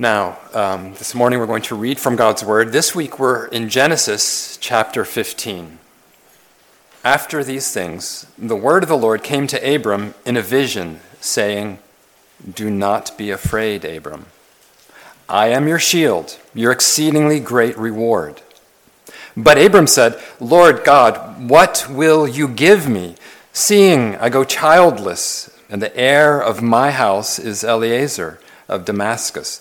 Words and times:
Now, 0.00 0.38
um, 0.54 0.94
this 0.94 1.12
morning 1.12 1.40
we're 1.40 1.46
going 1.46 1.62
to 1.62 1.74
read 1.74 1.98
from 1.98 2.14
God's 2.14 2.44
Word. 2.44 2.70
This 2.70 2.94
week 2.94 3.18
we're 3.18 3.46
in 3.46 3.68
Genesis 3.68 4.56
chapter 4.60 5.04
15. 5.04 5.80
After 7.02 7.42
these 7.42 7.72
things, 7.72 8.24
the 8.38 8.54
word 8.54 8.84
of 8.84 8.88
the 8.88 8.96
Lord 8.96 9.24
came 9.24 9.48
to 9.48 9.74
Abram 9.74 10.14
in 10.24 10.36
a 10.36 10.40
vision, 10.40 11.00
saying, 11.20 11.80
Do 12.48 12.70
not 12.70 13.18
be 13.18 13.32
afraid, 13.32 13.84
Abram. 13.84 14.26
I 15.28 15.48
am 15.48 15.66
your 15.66 15.80
shield, 15.80 16.38
your 16.54 16.70
exceedingly 16.70 17.40
great 17.40 17.76
reward. 17.76 18.40
But 19.36 19.58
Abram 19.58 19.88
said, 19.88 20.22
Lord 20.38 20.84
God, 20.84 21.50
what 21.50 21.88
will 21.90 22.28
you 22.28 22.46
give 22.46 22.88
me, 22.88 23.16
seeing 23.52 24.14
I 24.14 24.28
go 24.28 24.44
childless, 24.44 25.50
and 25.68 25.82
the 25.82 25.96
heir 25.96 26.40
of 26.40 26.62
my 26.62 26.92
house 26.92 27.40
is 27.40 27.64
Eliezer 27.64 28.38
of 28.68 28.84
Damascus? 28.84 29.60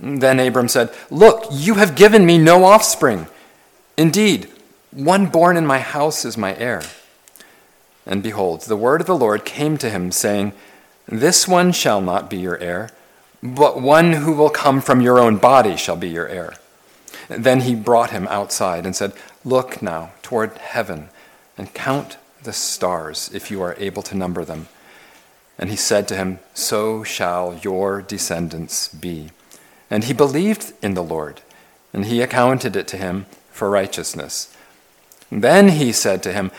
Then 0.00 0.40
Abram 0.40 0.68
said, 0.68 0.92
Look, 1.10 1.46
you 1.50 1.74
have 1.74 1.94
given 1.94 2.24
me 2.24 2.38
no 2.38 2.64
offspring. 2.64 3.26
Indeed, 3.96 4.50
one 4.90 5.26
born 5.26 5.56
in 5.56 5.66
my 5.66 5.78
house 5.78 6.24
is 6.24 6.36
my 6.36 6.56
heir. 6.56 6.82
And 8.06 8.22
behold, 8.22 8.62
the 8.62 8.76
word 8.76 9.02
of 9.02 9.06
the 9.06 9.16
Lord 9.16 9.44
came 9.44 9.76
to 9.78 9.90
him, 9.90 10.10
saying, 10.10 10.52
This 11.06 11.46
one 11.46 11.72
shall 11.72 12.00
not 12.00 12.30
be 12.30 12.38
your 12.38 12.58
heir, 12.58 12.90
but 13.42 13.80
one 13.80 14.14
who 14.14 14.32
will 14.32 14.50
come 14.50 14.80
from 14.80 15.00
your 15.00 15.18
own 15.18 15.36
body 15.36 15.76
shall 15.76 15.96
be 15.96 16.08
your 16.08 16.28
heir. 16.28 16.54
Then 17.28 17.60
he 17.60 17.74
brought 17.74 18.10
him 18.10 18.26
outside 18.28 18.86
and 18.86 18.96
said, 18.96 19.12
Look 19.44 19.82
now 19.82 20.12
toward 20.22 20.56
heaven 20.58 21.10
and 21.56 21.72
count 21.74 22.16
the 22.42 22.52
stars, 22.52 23.30
if 23.34 23.50
you 23.50 23.60
are 23.60 23.76
able 23.78 24.02
to 24.02 24.16
number 24.16 24.44
them. 24.44 24.68
And 25.58 25.68
he 25.68 25.76
said 25.76 26.08
to 26.08 26.16
him, 26.16 26.38
So 26.54 27.04
shall 27.04 27.58
your 27.62 28.00
descendants 28.00 28.88
be. 28.88 29.30
And 29.90 30.04
he 30.04 30.12
believed 30.12 30.72
in 30.82 30.94
the 30.94 31.02
Lord, 31.02 31.40
and 31.92 32.06
he 32.06 32.22
accounted 32.22 32.76
it 32.76 32.86
to 32.88 32.96
him 32.96 33.26
for 33.50 33.68
righteousness. 33.68 34.54
Then 35.30 35.70
he 35.70 35.92
said 35.92 36.22
to 36.22 36.32
him, 36.32 36.50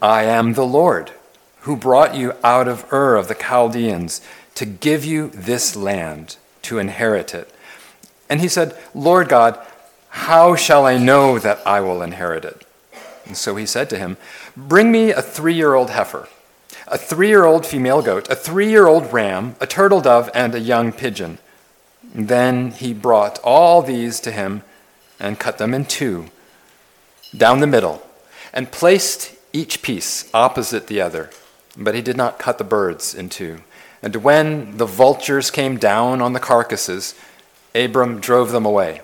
I 0.00 0.24
am 0.24 0.54
the 0.54 0.66
Lord, 0.66 1.12
who 1.60 1.76
brought 1.76 2.14
you 2.14 2.32
out 2.42 2.68
of 2.68 2.90
Ur 2.92 3.16
of 3.16 3.28
the 3.28 3.34
Chaldeans 3.34 4.20
to 4.54 4.64
give 4.64 5.04
you 5.04 5.28
this 5.28 5.76
land 5.76 6.36
to 6.62 6.78
inherit 6.78 7.34
it. 7.34 7.52
And 8.28 8.40
he 8.40 8.48
said, 8.48 8.76
Lord 8.94 9.28
God, 9.28 9.58
how 10.10 10.54
shall 10.54 10.86
I 10.86 10.98
know 10.98 11.38
that 11.38 11.64
I 11.66 11.80
will 11.80 12.02
inherit 12.02 12.44
it? 12.44 12.64
And 13.26 13.36
so 13.36 13.56
he 13.56 13.66
said 13.66 13.90
to 13.90 13.98
him, 13.98 14.16
Bring 14.56 14.90
me 14.90 15.10
a 15.10 15.22
three 15.22 15.54
year 15.54 15.74
old 15.74 15.90
heifer, 15.90 16.28
a 16.86 16.98
three 16.98 17.28
year 17.28 17.44
old 17.44 17.66
female 17.66 18.02
goat, 18.02 18.28
a 18.30 18.34
three 18.34 18.70
year 18.70 18.86
old 18.86 19.12
ram, 19.12 19.56
a 19.60 19.66
turtle 19.66 20.00
dove, 20.00 20.30
and 20.34 20.54
a 20.54 20.60
young 20.60 20.92
pigeon. 20.92 21.38
Then 22.14 22.70
he 22.72 22.94
brought 22.94 23.38
all 23.44 23.82
these 23.82 24.20
to 24.20 24.30
him 24.30 24.62
and 25.20 25.38
cut 25.38 25.58
them 25.58 25.74
in 25.74 25.84
two, 25.84 26.26
down 27.36 27.60
the 27.60 27.66
middle, 27.66 28.02
and 28.52 28.72
placed 28.72 29.34
each 29.52 29.82
piece 29.82 30.28
opposite 30.32 30.86
the 30.86 31.00
other. 31.00 31.30
But 31.76 31.94
he 31.94 32.02
did 32.02 32.16
not 32.16 32.38
cut 32.38 32.58
the 32.58 32.64
birds 32.64 33.14
in 33.14 33.28
two. 33.28 33.60
And 34.02 34.16
when 34.16 34.76
the 34.76 34.86
vultures 34.86 35.50
came 35.50 35.76
down 35.76 36.22
on 36.22 36.32
the 36.32 36.40
carcasses, 36.40 37.14
Abram 37.74 38.20
drove 38.20 38.52
them 38.52 38.64
away. 38.64 39.00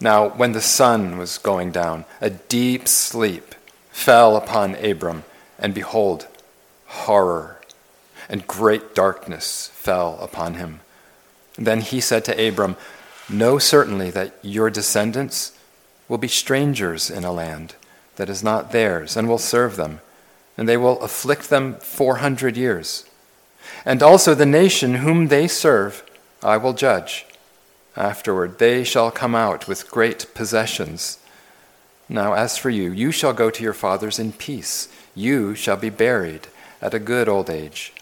Now, 0.00 0.28
when 0.28 0.52
the 0.52 0.60
sun 0.60 1.18
was 1.18 1.38
going 1.38 1.70
down, 1.70 2.04
a 2.20 2.30
deep 2.30 2.88
sleep 2.88 3.54
fell 3.90 4.36
upon 4.36 4.74
Abram, 4.74 5.24
and 5.58 5.72
behold, 5.72 6.26
horror 6.86 7.60
and 8.28 8.46
great 8.46 8.94
darkness 8.94 9.70
fell 9.72 10.18
upon 10.20 10.54
him. 10.54 10.80
Then 11.56 11.80
he 11.80 12.00
said 12.00 12.24
to 12.24 12.48
Abram, 12.48 12.76
Know 13.28 13.58
certainly 13.58 14.10
that 14.10 14.34
your 14.42 14.70
descendants 14.70 15.58
will 16.08 16.18
be 16.18 16.28
strangers 16.28 17.10
in 17.10 17.24
a 17.24 17.32
land 17.32 17.74
that 18.16 18.28
is 18.28 18.42
not 18.42 18.72
theirs, 18.72 19.16
and 19.16 19.28
will 19.28 19.38
serve 19.38 19.76
them, 19.76 20.00
and 20.56 20.68
they 20.68 20.76
will 20.76 21.00
afflict 21.00 21.50
them 21.50 21.74
four 21.76 22.16
hundred 22.16 22.56
years. 22.56 23.04
And 23.84 24.02
also 24.02 24.34
the 24.34 24.46
nation 24.46 24.96
whom 24.96 25.28
they 25.28 25.48
serve 25.48 26.04
I 26.42 26.58
will 26.58 26.74
judge. 26.74 27.26
Afterward 27.96 28.58
they 28.58 28.84
shall 28.84 29.10
come 29.10 29.34
out 29.34 29.66
with 29.66 29.90
great 29.90 30.32
possessions. 30.34 31.18
Now 32.08 32.34
as 32.34 32.58
for 32.58 32.70
you, 32.70 32.90
you 32.90 33.10
shall 33.10 33.32
go 33.32 33.48
to 33.50 33.62
your 33.62 33.72
fathers 33.72 34.18
in 34.18 34.32
peace. 34.32 34.88
You 35.14 35.54
shall 35.54 35.76
be 35.76 35.90
buried 35.90 36.48
at 36.82 36.94
a 36.94 36.98
good 36.98 37.28
old 37.28 37.48
age. 37.48 37.92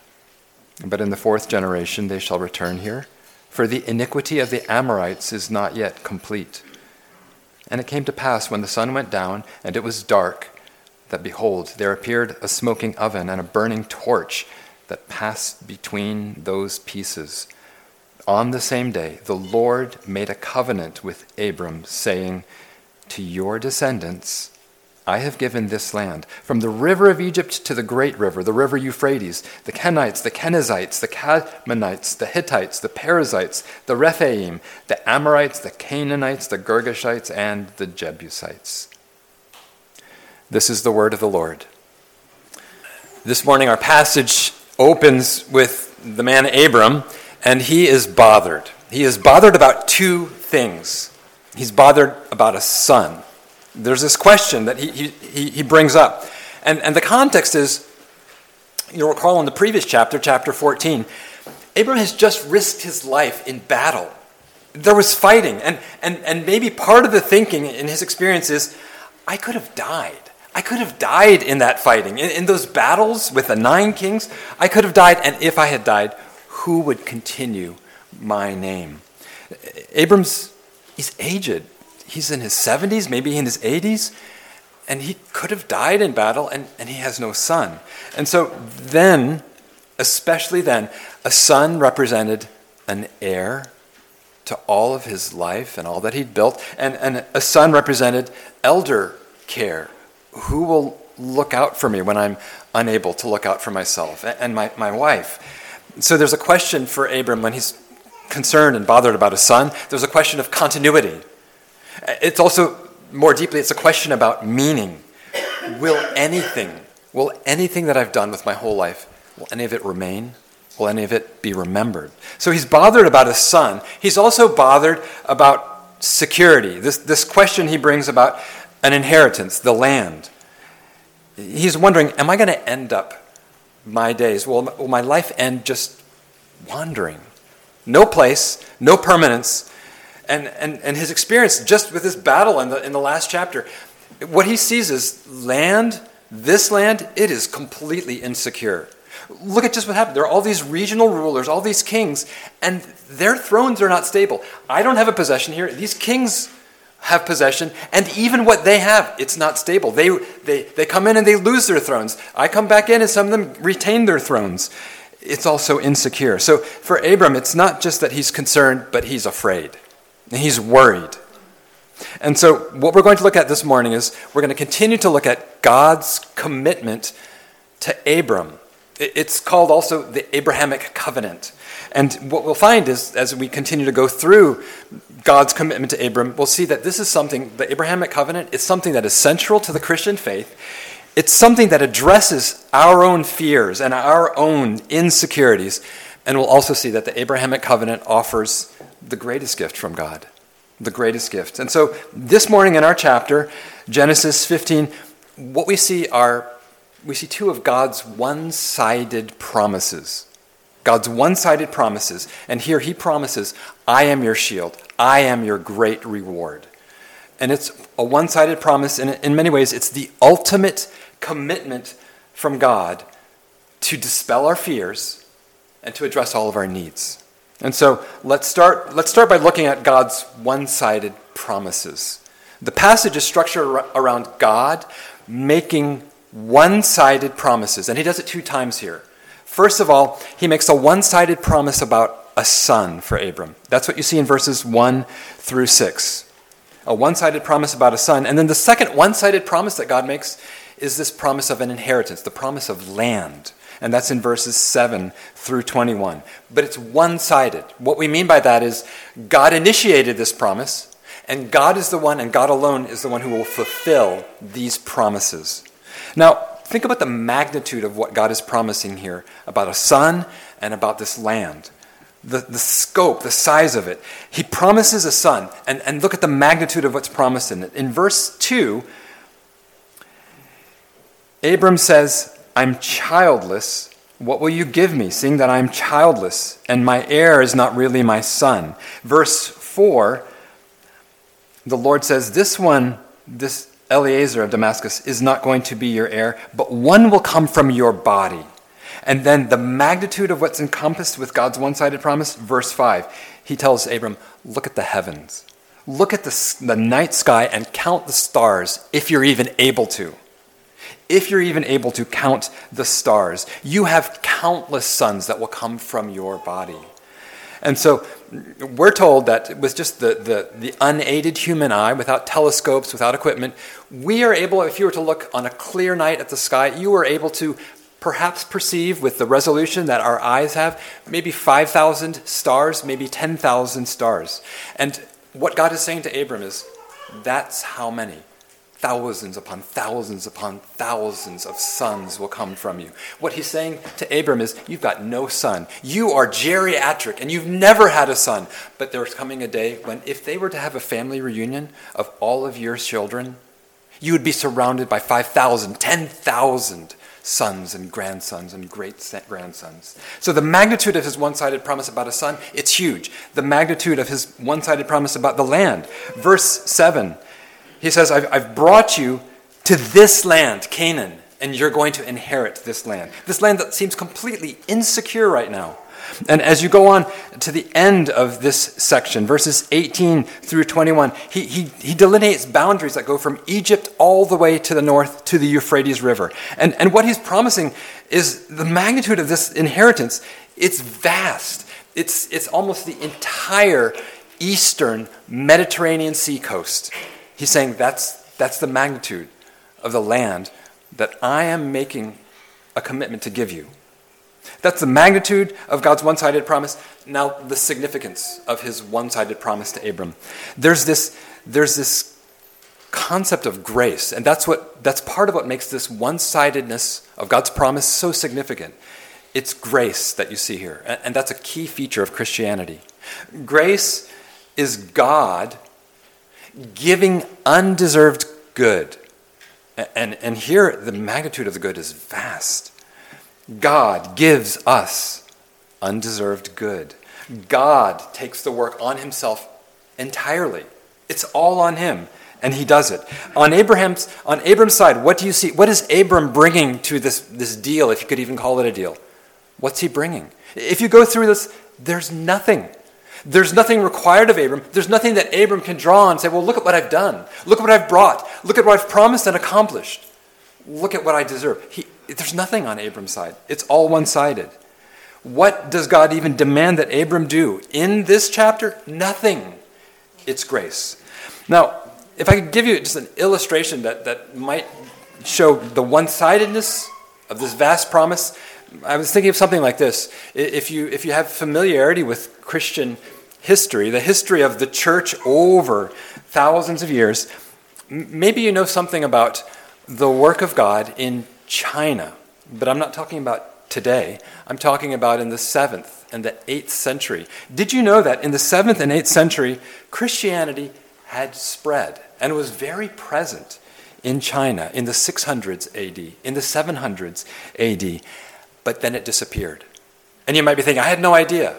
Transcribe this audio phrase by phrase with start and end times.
[0.84, 3.06] But in the fourth generation they shall return here
[3.52, 6.62] for the iniquity of the Amorites is not yet complete.
[7.68, 10.58] And it came to pass when the sun went down and it was dark,
[11.10, 14.46] that behold, there appeared a smoking oven and a burning torch
[14.88, 17.46] that passed between those pieces.
[18.26, 22.44] On the same day, the Lord made a covenant with Abram, saying,
[23.10, 24.56] To your descendants
[25.06, 28.52] I have given this land, from the river of Egypt to the great river, the
[28.52, 35.08] river Euphrates, the Kenites, the Kenizzites, the Kadmonites, the Hittites, the Perizzites, the Rephaim, the
[35.08, 38.88] Amorites, the Canaanites, the Girgashites, and the Jebusites.
[40.48, 41.66] This is the word of the Lord.
[43.24, 47.02] This morning, our passage opens with the man Abram,
[47.44, 48.70] and he is bothered.
[48.88, 51.10] He is bothered about two things.
[51.56, 53.24] He's bothered about a son
[53.74, 56.26] there's this question that he, he, he brings up.
[56.64, 57.88] And, and the context is,
[58.92, 61.04] you'll recall in the previous chapter, chapter 14,
[61.76, 64.10] Abram has just risked his life in battle.
[64.74, 68.76] There was fighting, and, and, and maybe part of the thinking in his experience is,
[69.26, 70.30] I could have died.
[70.54, 72.18] I could have died in that fighting.
[72.18, 74.28] In, in those battles with the nine kings,
[74.58, 76.14] I could have died, and if I had died,
[76.48, 77.76] who would continue
[78.20, 79.00] my name?
[79.92, 80.52] Abram's,
[80.96, 81.64] he's aged
[82.12, 84.14] he's in his 70s, maybe in his 80s,
[84.86, 87.80] and he could have died in battle, and, and he has no son.
[88.16, 89.42] And so then,
[89.98, 90.90] especially then,
[91.24, 92.48] a son represented
[92.86, 93.72] an heir
[94.44, 98.30] to all of his life and all that he'd built, and, and a son represented
[98.62, 99.88] elder care.
[100.32, 102.36] Who will look out for me when I'm
[102.74, 104.22] unable to look out for myself?
[104.24, 105.88] And my, my wife.
[105.98, 107.78] So there's a question for Abram when he's
[108.28, 109.70] concerned and bothered about a son.
[109.88, 111.20] There's a question of continuity.
[112.06, 112.76] It's also
[113.12, 115.02] more deeply, it's a question about meaning.
[115.78, 116.80] Will anything,
[117.12, 119.06] will anything that I've done with my whole life,
[119.38, 120.34] will any of it remain?
[120.78, 122.10] Will any of it be remembered?
[122.38, 123.82] So he's bothered about his son.
[124.00, 126.80] He's also bothered about security.
[126.80, 128.40] This, this question he brings about
[128.82, 130.30] an inheritance, the land.
[131.36, 133.34] He's wondering, am I going to end up
[133.84, 134.46] my days?
[134.46, 136.02] Will, will my life end just
[136.68, 137.20] wandering?
[137.84, 139.71] No place, no permanence,
[140.28, 143.66] and, and, and his experience just with this battle in the, in the last chapter,
[144.28, 148.88] what he sees is land, this land, it is completely insecure.
[149.42, 150.16] Look at just what happened.
[150.16, 152.26] There are all these regional rulers, all these kings,
[152.60, 154.42] and their thrones are not stable.
[154.68, 155.72] I don't have a possession here.
[155.72, 156.52] These kings
[157.00, 159.90] have possession, and even what they have, it's not stable.
[159.90, 160.08] They,
[160.44, 162.16] they, they come in and they lose their thrones.
[162.34, 164.70] I come back in and some of them retain their thrones.
[165.20, 166.38] It's also insecure.
[166.38, 169.72] So for Abram, it's not just that he's concerned, but he's afraid.
[170.34, 171.16] He's worried.
[172.20, 174.96] And so, what we're going to look at this morning is we're going to continue
[174.98, 177.12] to look at God's commitment
[177.80, 178.58] to Abram.
[178.98, 181.52] It's called also the Abrahamic covenant.
[181.92, 184.62] And what we'll find is, as we continue to go through
[185.24, 188.92] God's commitment to Abram, we'll see that this is something, the Abrahamic covenant is something
[188.92, 190.56] that is central to the Christian faith.
[191.14, 195.82] It's something that addresses our own fears and our own insecurities.
[196.24, 198.74] And we'll also see that the Abrahamic covenant offers
[199.08, 200.26] the greatest gift from God.
[200.80, 201.58] The greatest gift.
[201.58, 203.50] And so this morning in our chapter,
[203.88, 204.88] Genesis 15,
[205.36, 206.50] what we see are
[207.04, 210.28] we see two of God's one-sided promises.
[210.84, 212.28] God's one-sided promises.
[212.48, 213.54] And here he promises,
[213.86, 214.76] I am your shield.
[214.98, 216.66] I am your great reward.
[217.40, 221.94] And it's a one-sided promise and in many ways it's the ultimate commitment
[222.34, 223.04] from God
[223.80, 225.24] to dispel our fears
[225.82, 227.21] and to address all of our needs.
[227.62, 232.20] And so let's start, let's start by looking at God's one sided promises.
[232.60, 234.84] The passage is structured around God
[235.26, 239.02] making one sided promises, and he does it two times here.
[239.44, 243.54] First of all, he makes a one sided promise about a son for Abram.
[243.68, 245.04] That's what you see in verses 1
[245.36, 246.30] through 6.
[246.86, 248.26] A one sided promise about a son.
[248.26, 250.42] And then the second one sided promise that God makes
[250.82, 253.52] is this promise of an inheritance, the promise of land
[253.82, 256.22] and that's in verses 7 through 21.
[256.54, 257.64] But it's one sided.
[257.78, 258.86] What we mean by that is
[259.28, 263.22] God initiated this promise, and God is the one, and God alone is the one
[263.22, 265.64] who will fulfill these promises.
[266.14, 270.26] Now, think about the magnitude of what God is promising here about a son
[270.60, 271.70] and about this land.
[272.22, 274.00] The, the scope, the size of it.
[274.30, 277.74] He promises a son, and, and look at the magnitude of what's promised in it.
[277.74, 278.84] In verse 2,
[281.42, 283.90] Abram says, I'm childless.
[284.18, 287.74] What will you give me, seeing that I am childless, and my heir is not
[287.74, 288.76] really my son?
[289.02, 290.24] Verse 4,
[291.66, 296.08] the Lord says, This one, this Eliezer of Damascus, is not going to be your
[296.08, 298.46] heir, but one will come from your body.
[299.02, 303.56] And then the magnitude of what's encompassed with God's one sided promise, verse 5, he
[303.56, 305.44] tells Abram, Look at the heavens.
[305.88, 310.14] Look at the, the night sky and count the stars if you're even able to
[311.12, 315.76] if you're even able to count the stars, you have countless sons that will come
[315.76, 316.78] from your body.
[317.60, 318.04] And so
[318.60, 323.54] we're told that with just the, the, the, unaided human eye, without telescopes, without equipment,
[323.90, 326.74] we are able, if you were to look on a clear night at the sky,
[326.74, 327.56] you are able to
[328.00, 334.42] perhaps perceive with the resolution that our eyes have maybe 5,000 stars, maybe 10,000 stars.
[334.74, 334.96] And
[335.34, 336.66] what God is saying to Abram is,
[337.22, 338.18] that's how many
[338.82, 342.90] thousands upon thousands upon thousands of sons will come from you.
[343.20, 345.68] What he's saying to Abram is, You've got no son.
[345.84, 348.48] You are geriatric and you've never had a son.
[348.78, 352.10] But there's coming a day when, if they were to have a family reunion of
[352.18, 353.36] all of your children,
[354.00, 359.96] you would be surrounded by 5,000, 10,000 sons and grandsons and great grandsons.
[360.18, 363.12] So the magnitude of his one-sided promise about a son, it's huge.
[363.34, 365.86] The magnitude of his one-sided promise about the land.
[366.16, 367.16] Verse 7
[367.82, 369.20] he says, I've, I've brought you
[369.64, 373.10] to this land, Canaan, and you're going to inherit this land.
[373.26, 375.76] This land that seems completely insecure right now.
[376.28, 377.06] And as you go on
[377.40, 382.94] to the end of this section, verses 18 through 21, he, he, he delineates boundaries
[382.94, 386.32] that go from Egypt all the way to the north to the Euphrates River.
[386.58, 387.72] And, and what he's promising
[388.10, 390.24] is the magnitude of this inheritance.
[390.56, 393.92] It's vast, it's, it's almost the entire
[394.38, 396.92] eastern Mediterranean sea coast.
[397.42, 399.26] He's saying that's, that's the magnitude
[399.82, 400.52] of the land
[400.96, 402.18] that I am making
[402.76, 403.66] a commitment to give you.
[404.60, 406.80] That's the magnitude of God's one sided promise.
[407.04, 410.14] Now, the significance of his one sided promise to Abram.
[410.56, 412.16] There's this, there's this
[412.92, 417.28] concept of grace, and that's, what, that's part of what makes this one sidedness of
[417.28, 418.72] God's promise so significant.
[419.34, 422.82] It's grace that you see here, and that's a key feature of Christianity.
[423.44, 424.08] Grace
[424.56, 425.58] is God
[426.74, 428.96] giving undeserved good.
[429.96, 432.72] And, and here, the magnitude of the good is vast.
[433.60, 435.26] God gives us
[435.80, 436.94] undeserved good.
[437.48, 439.48] God takes the work on himself
[439.98, 440.64] entirely.
[441.08, 442.08] It's all on him,
[442.42, 443.00] and he does it.
[443.34, 445.52] On Abraham's, on Abram's side, what do you see?
[445.52, 448.72] What is Abram bringing to this, this deal, if you could even call it a
[448.72, 448.96] deal?
[449.58, 450.30] What's he bringing?
[450.54, 452.68] If you go through this, there's nothing.
[453.24, 454.62] There's nothing required of Abram.
[454.72, 457.24] There's nothing that Abram can draw and say, well, look at what I've done.
[457.46, 458.26] Look at what I've brought.
[458.44, 460.04] Look at what I've promised and accomplished.
[460.66, 461.64] Look at what I deserve.
[461.70, 463.36] He, there's nothing on Abram's side.
[463.48, 464.50] It's all one sided.
[465.22, 467.60] What does God even demand that Abram do?
[467.72, 469.54] In this chapter, nothing.
[470.26, 471.00] It's grace.
[471.48, 471.80] Now,
[472.16, 474.66] if I could give you just an illustration that, that might
[475.24, 476.88] show the one sidedness
[477.30, 478.36] of this vast promise,
[478.84, 480.12] I was thinking of something like this.
[480.34, 482.96] If you, if you have familiarity with Christian
[483.42, 485.88] history, the history of the church over
[486.28, 487.30] thousands of years,
[487.90, 489.42] maybe you know something about
[489.86, 492.14] the work of God in China.
[492.50, 494.18] But I'm not talking about today.
[494.46, 497.26] I'm talking about in the 7th and the 8th century.
[497.52, 499.58] Did you know that in the 7th and 8th century,
[499.90, 500.70] Christianity
[501.06, 503.58] had spread and was very present
[504.04, 507.24] in China in the 600s AD, in the 700s
[507.58, 508.02] AD,
[508.64, 509.64] but then it disappeared.
[510.26, 511.56] And you might be thinking, I had no idea.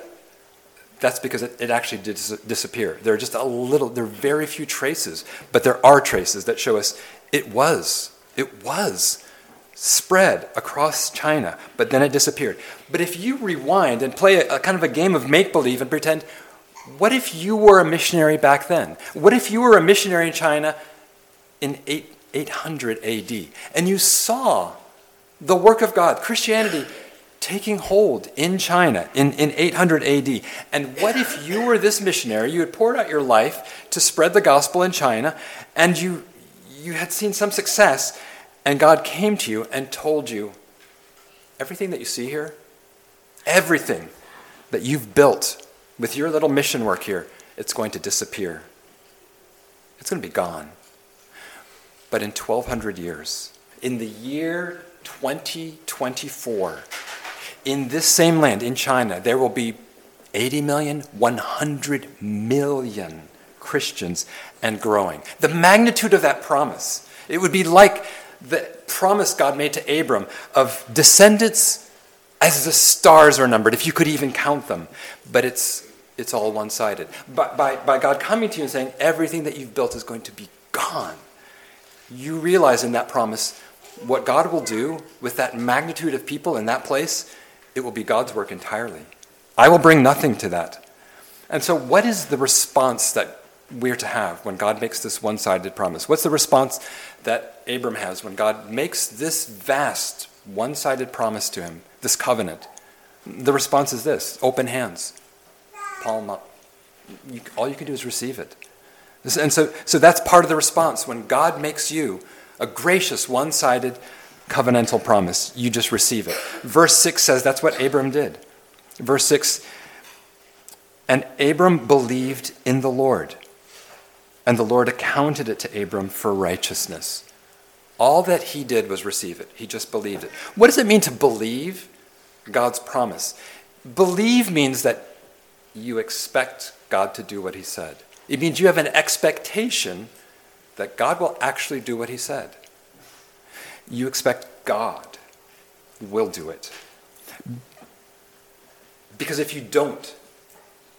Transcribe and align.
That's 1.03 1.19
because 1.19 1.43
it, 1.43 1.59
it 1.59 1.69
actually 1.69 1.97
did 1.97 2.15
dis- 2.15 2.39
disappear. 2.47 2.97
There 3.03 3.13
are 3.13 3.17
just 3.17 3.33
a 3.33 3.43
little, 3.43 3.89
there 3.89 4.05
are 4.05 4.07
very 4.07 4.45
few 4.45 4.65
traces, 4.65 5.25
but 5.51 5.65
there 5.65 5.85
are 5.85 5.99
traces 5.99 6.45
that 6.45 6.61
show 6.61 6.77
us 6.77 6.97
it 7.33 7.51
was, 7.51 8.17
it 8.37 8.63
was 8.63 9.21
spread 9.75 10.47
across 10.55 11.09
China, 11.09 11.57
but 11.75 11.89
then 11.89 12.01
it 12.01 12.13
disappeared. 12.13 12.57
But 12.89 13.01
if 13.01 13.19
you 13.19 13.35
rewind 13.35 14.01
and 14.01 14.15
play 14.15 14.35
a, 14.35 14.55
a 14.55 14.59
kind 14.59 14.77
of 14.77 14.83
a 14.83 14.87
game 14.87 15.13
of 15.13 15.29
make 15.29 15.51
believe 15.51 15.81
and 15.81 15.89
pretend, 15.89 16.23
what 16.97 17.11
if 17.11 17.35
you 17.35 17.57
were 17.57 17.81
a 17.81 17.85
missionary 17.85 18.37
back 18.37 18.69
then? 18.69 18.95
What 19.13 19.33
if 19.33 19.51
you 19.51 19.59
were 19.59 19.77
a 19.77 19.83
missionary 19.83 20.27
in 20.27 20.33
China 20.33 20.73
in 21.59 21.79
8, 21.85 22.15
800 22.33 23.03
AD 23.03 23.47
and 23.75 23.89
you 23.89 23.97
saw 23.97 24.71
the 25.41 25.57
work 25.57 25.81
of 25.81 25.93
God, 25.93 26.21
Christianity, 26.21 26.85
taking 27.43 27.77
hold 27.77 28.29
in 28.37 28.57
China 28.57 29.09
in, 29.13 29.33
in 29.33 29.51
800 29.51 30.01
AD? 30.01 30.41
And 30.71 30.97
what 31.01 31.17
if 31.17 31.45
you 31.45 31.65
were 31.65 31.77
this 31.77 31.99
missionary? 31.99 32.51
You 32.53 32.61
had 32.61 32.71
poured 32.71 32.95
out 32.95 33.09
your 33.09 33.21
life 33.21 33.85
to 33.89 33.99
spread 33.99 34.33
the 34.33 34.39
gospel 34.39 34.81
in 34.81 34.93
China 34.93 35.37
and 35.75 35.99
you, 35.99 36.23
you 36.79 36.93
had 36.93 37.11
seen 37.11 37.33
some 37.33 37.51
success 37.51 38.17
and 38.63 38.79
God 38.79 39.03
came 39.03 39.35
to 39.37 39.51
you 39.51 39.65
and 39.73 39.91
told 39.91 40.29
you 40.29 40.53
everything 41.59 41.89
that 41.89 41.99
you 41.99 42.05
see 42.05 42.29
here, 42.29 42.53
everything 43.45 44.07
that 44.71 44.83
you've 44.83 45.13
built 45.13 45.67
with 45.99 46.15
your 46.15 46.31
little 46.31 46.49
mission 46.49 46.85
work 46.85 47.03
here, 47.03 47.27
it's 47.57 47.73
going 47.73 47.91
to 47.91 47.99
disappear. 47.99 48.63
It's 49.99 50.09
going 50.09 50.21
to 50.21 50.27
be 50.27 50.33
gone. 50.33 50.71
But 52.09 52.21
in 52.21 52.29
1200 52.29 52.97
years, 52.97 53.51
in 53.81 53.97
the 53.97 54.07
year 54.07 54.85
2024, 55.03 56.83
in 57.65 57.89
this 57.89 58.05
same 58.05 58.39
land, 58.39 58.63
in 58.63 58.75
China, 58.75 59.19
there 59.19 59.37
will 59.37 59.49
be 59.49 59.75
80 60.33 60.61
million, 60.61 61.01
100 61.01 62.21
million 62.21 63.21
Christians 63.59 64.25
and 64.61 64.81
growing. 64.81 65.21
The 65.39 65.49
magnitude 65.49 66.13
of 66.13 66.21
that 66.21 66.41
promise, 66.41 67.09
it 67.29 67.39
would 67.39 67.51
be 67.51 67.63
like 67.63 68.05
the 68.41 68.67
promise 68.87 69.33
God 69.33 69.57
made 69.57 69.73
to 69.73 69.99
Abram 69.99 70.27
of 70.55 70.85
descendants 70.93 71.89
as 72.41 72.65
the 72.65 72.71
stars 72.71 73.39
are 73.39 73.47
numbered, 73.47 73.73
if 73.73 73.87
you 73.87 73.93
could 73.93 74.07
even 74.07 74.33
count 74.33 74.67
them. 74.67 74.87
But 75.31 75.45
it's, 75.45 75.89
it's 76.17 76.33
all 76.33 76.51
one 76.51 76.69
sided. 76.69 77.07
By, 77.33 77.55
by, 77.55 77.75
by 77.77 77.99
God 77.99 78.19
coming 78.19 78.49
to 78.49 78.57
you 78.57 78.63
and 78.63 78.71
saying, 78.71 78.91
everything 78.99 79.43
that 79.43 79.57
you've 79.57 79.73
built 79.73 79.95
is 79.95 80.03
going 80.03 80.21
to 80.21 80.31
be 80.33 80.49
gone, 80.73 81.15
you 82.11 82.37
realize 82.37 82.83
in 82.83 82.91
that 82.91 83.07
promise 83.07 83.59
what 84.05 84.25
God 84.25 84.51
will 84.51 84.61
do 84.61 84.99
with 85.21 85.37
that 85.37 85.57
magnitude 85.57 86.13
of 86.13 86.25
people 86.25 86.57
in 86.57 86.65
that 86.65 86.83
place, 86.83 87.33
it 87.75 87.81
will 87.81 87.91
be 87.91 88.03
God's 88.03 88.33
work 88.33 88.51
entirely. 88.51 89.01
I 89.57 89.69
will 89.69 89.79
bring 89.79 90.01
nothing 90.01 90.35
to 90.37 90.49
that. 90.49 90.87
And 91.49 91.63
so, 91.63 91.75
what 91.75 92.05
is 92.05 92.27
the 92.27 92.37
response 92.37 93.11
that 93.13 93.43
we're 93.71 93.95
to 93.95 94.07
have 94.07 94.43
when 94.45 94.55
God 94.55 94.81
makes 94.81 95.01
this 95.01 95.21
one 95.21 95.37
sided 95.37 95.75
promise? 95.75 96.07
What's 96.07 96.23
the 96.23 96.29
response 96.29 96.79
that 97.23 97.61
Abram 97.67 97.95
has 97.95 98.23
when 98.23 98.35
God 98.35 98.69
makes 98.69 99.07
this 99.07 99.47
vast 99.47 100.27
one 100.45 100.75
sided 100.75 101.11
promise 101.11 101.49
to 101.51 101.61
him, 101.61 101.81
this 102.01 102.15
covenant? 102.15 102.67
The 103.25 103.53
response 103.53 103.93
is 103.93 104.03
this 104.03 104.37
open 104.41 104.67
hands, 104.67 105.13
palm 106.01 106.29
up. 106.29 106.49
You, 107.29 107.41
all 107.55 107.67
you 107.67 107.75
can 107.75 107.87
do 107.87 107.93
is 107.93 108.05
receive 108.05 108.39
it. 108.39 108.55
And 109.39 109.53
so, 109.53 109.71
so 109.85 109.99
that's 109.99 110.19
part 110.21 110.43
of 110.43 110.49
the 110.49 110.55
response. 110.55 111.07
When 111.07 111.27
God 111.27 111.61
makes 111.61 111.91
you 111.91 112.19
a 112.59 112.67
gracious, 112.67 113.29
one 113.29 113.51
sided 113.51 113.97
covenantal 114.49 115.03
promise, 115.03 115.51
you 115.55 115.69
just 115.69 115.91
receive 115.91 116.27
it. 116.27 116.37
Verse 116.61 116.97
6 116.97 117.21
says 117.21 117.43
that's 117.43 117.63
what 117.63 117.81
Abram 117.81 118.11
did. 118.11 118.37
Verse 118.97 119.25
6 119.25 119.65
And 121.07 121.25
Abram 121.39 121.87
believed 121.87 122.53
in 122.65 122.81
the 122.81 122.91
Lord 122.91 123.35
and 124.45 124.57
the 124.57 124.63
Lord 124.63 124.89
accounted 124.89 125.47
it 125.47 125.59
to 125.59 125.81
Abram 125.81 126.09
for 126.09 126.33
righteousness. 126.33 127.29
All 127.97 128.23
that 128.23 128.43
he 128.43 128.63
did 128.63 128.89
was 128.89 129.05
receive 129.05 129.39
it. 129.39 129.49
He 129.55 129.67
just 129.67 129.91
believed 129.91 130.23
it. 130.23 130.31
What 130.55 130.67
does 130.67 130.77
it 130.77 130.87
mean 130.87 131.01
to 131.01 131.11
believe 131.11 131.87
God's 132.51 132.79
promise? 132.79 133.39
Believe 133.95 134.51
means 134.51 134.83
that 134.83 135.07
you 135.73 135.97
expect 135.97 136.73
God 136.89 137.13
to 137.15 137.23
do 137.23 137.41
what 137.41 137.55
he 137.55 137.63
said. 137.63 137.97
It 138.27 138.39
means 138.39 138.59
you 138.59 138.67
have 138.67 138.77
an 138.77 138.87
expectation 138.87 140.09
that 140.75 140.97
God 140.97 141.19
will 141.19 141.37
actually 141.39 141.79
do 141.79 141.95
what 141.95 142.09
he 142.09 142.17
said. 142.17 142.55
You 143.89 144.07
expect 144.07 144.65
God 144.65 145.17
will 146.01 146.29
do 146.29 146.49
it. 146.49 146.71
Because 149.17 149.39
if 149.39 149.53
you 149.53 149.61
don't, 149.61 150.15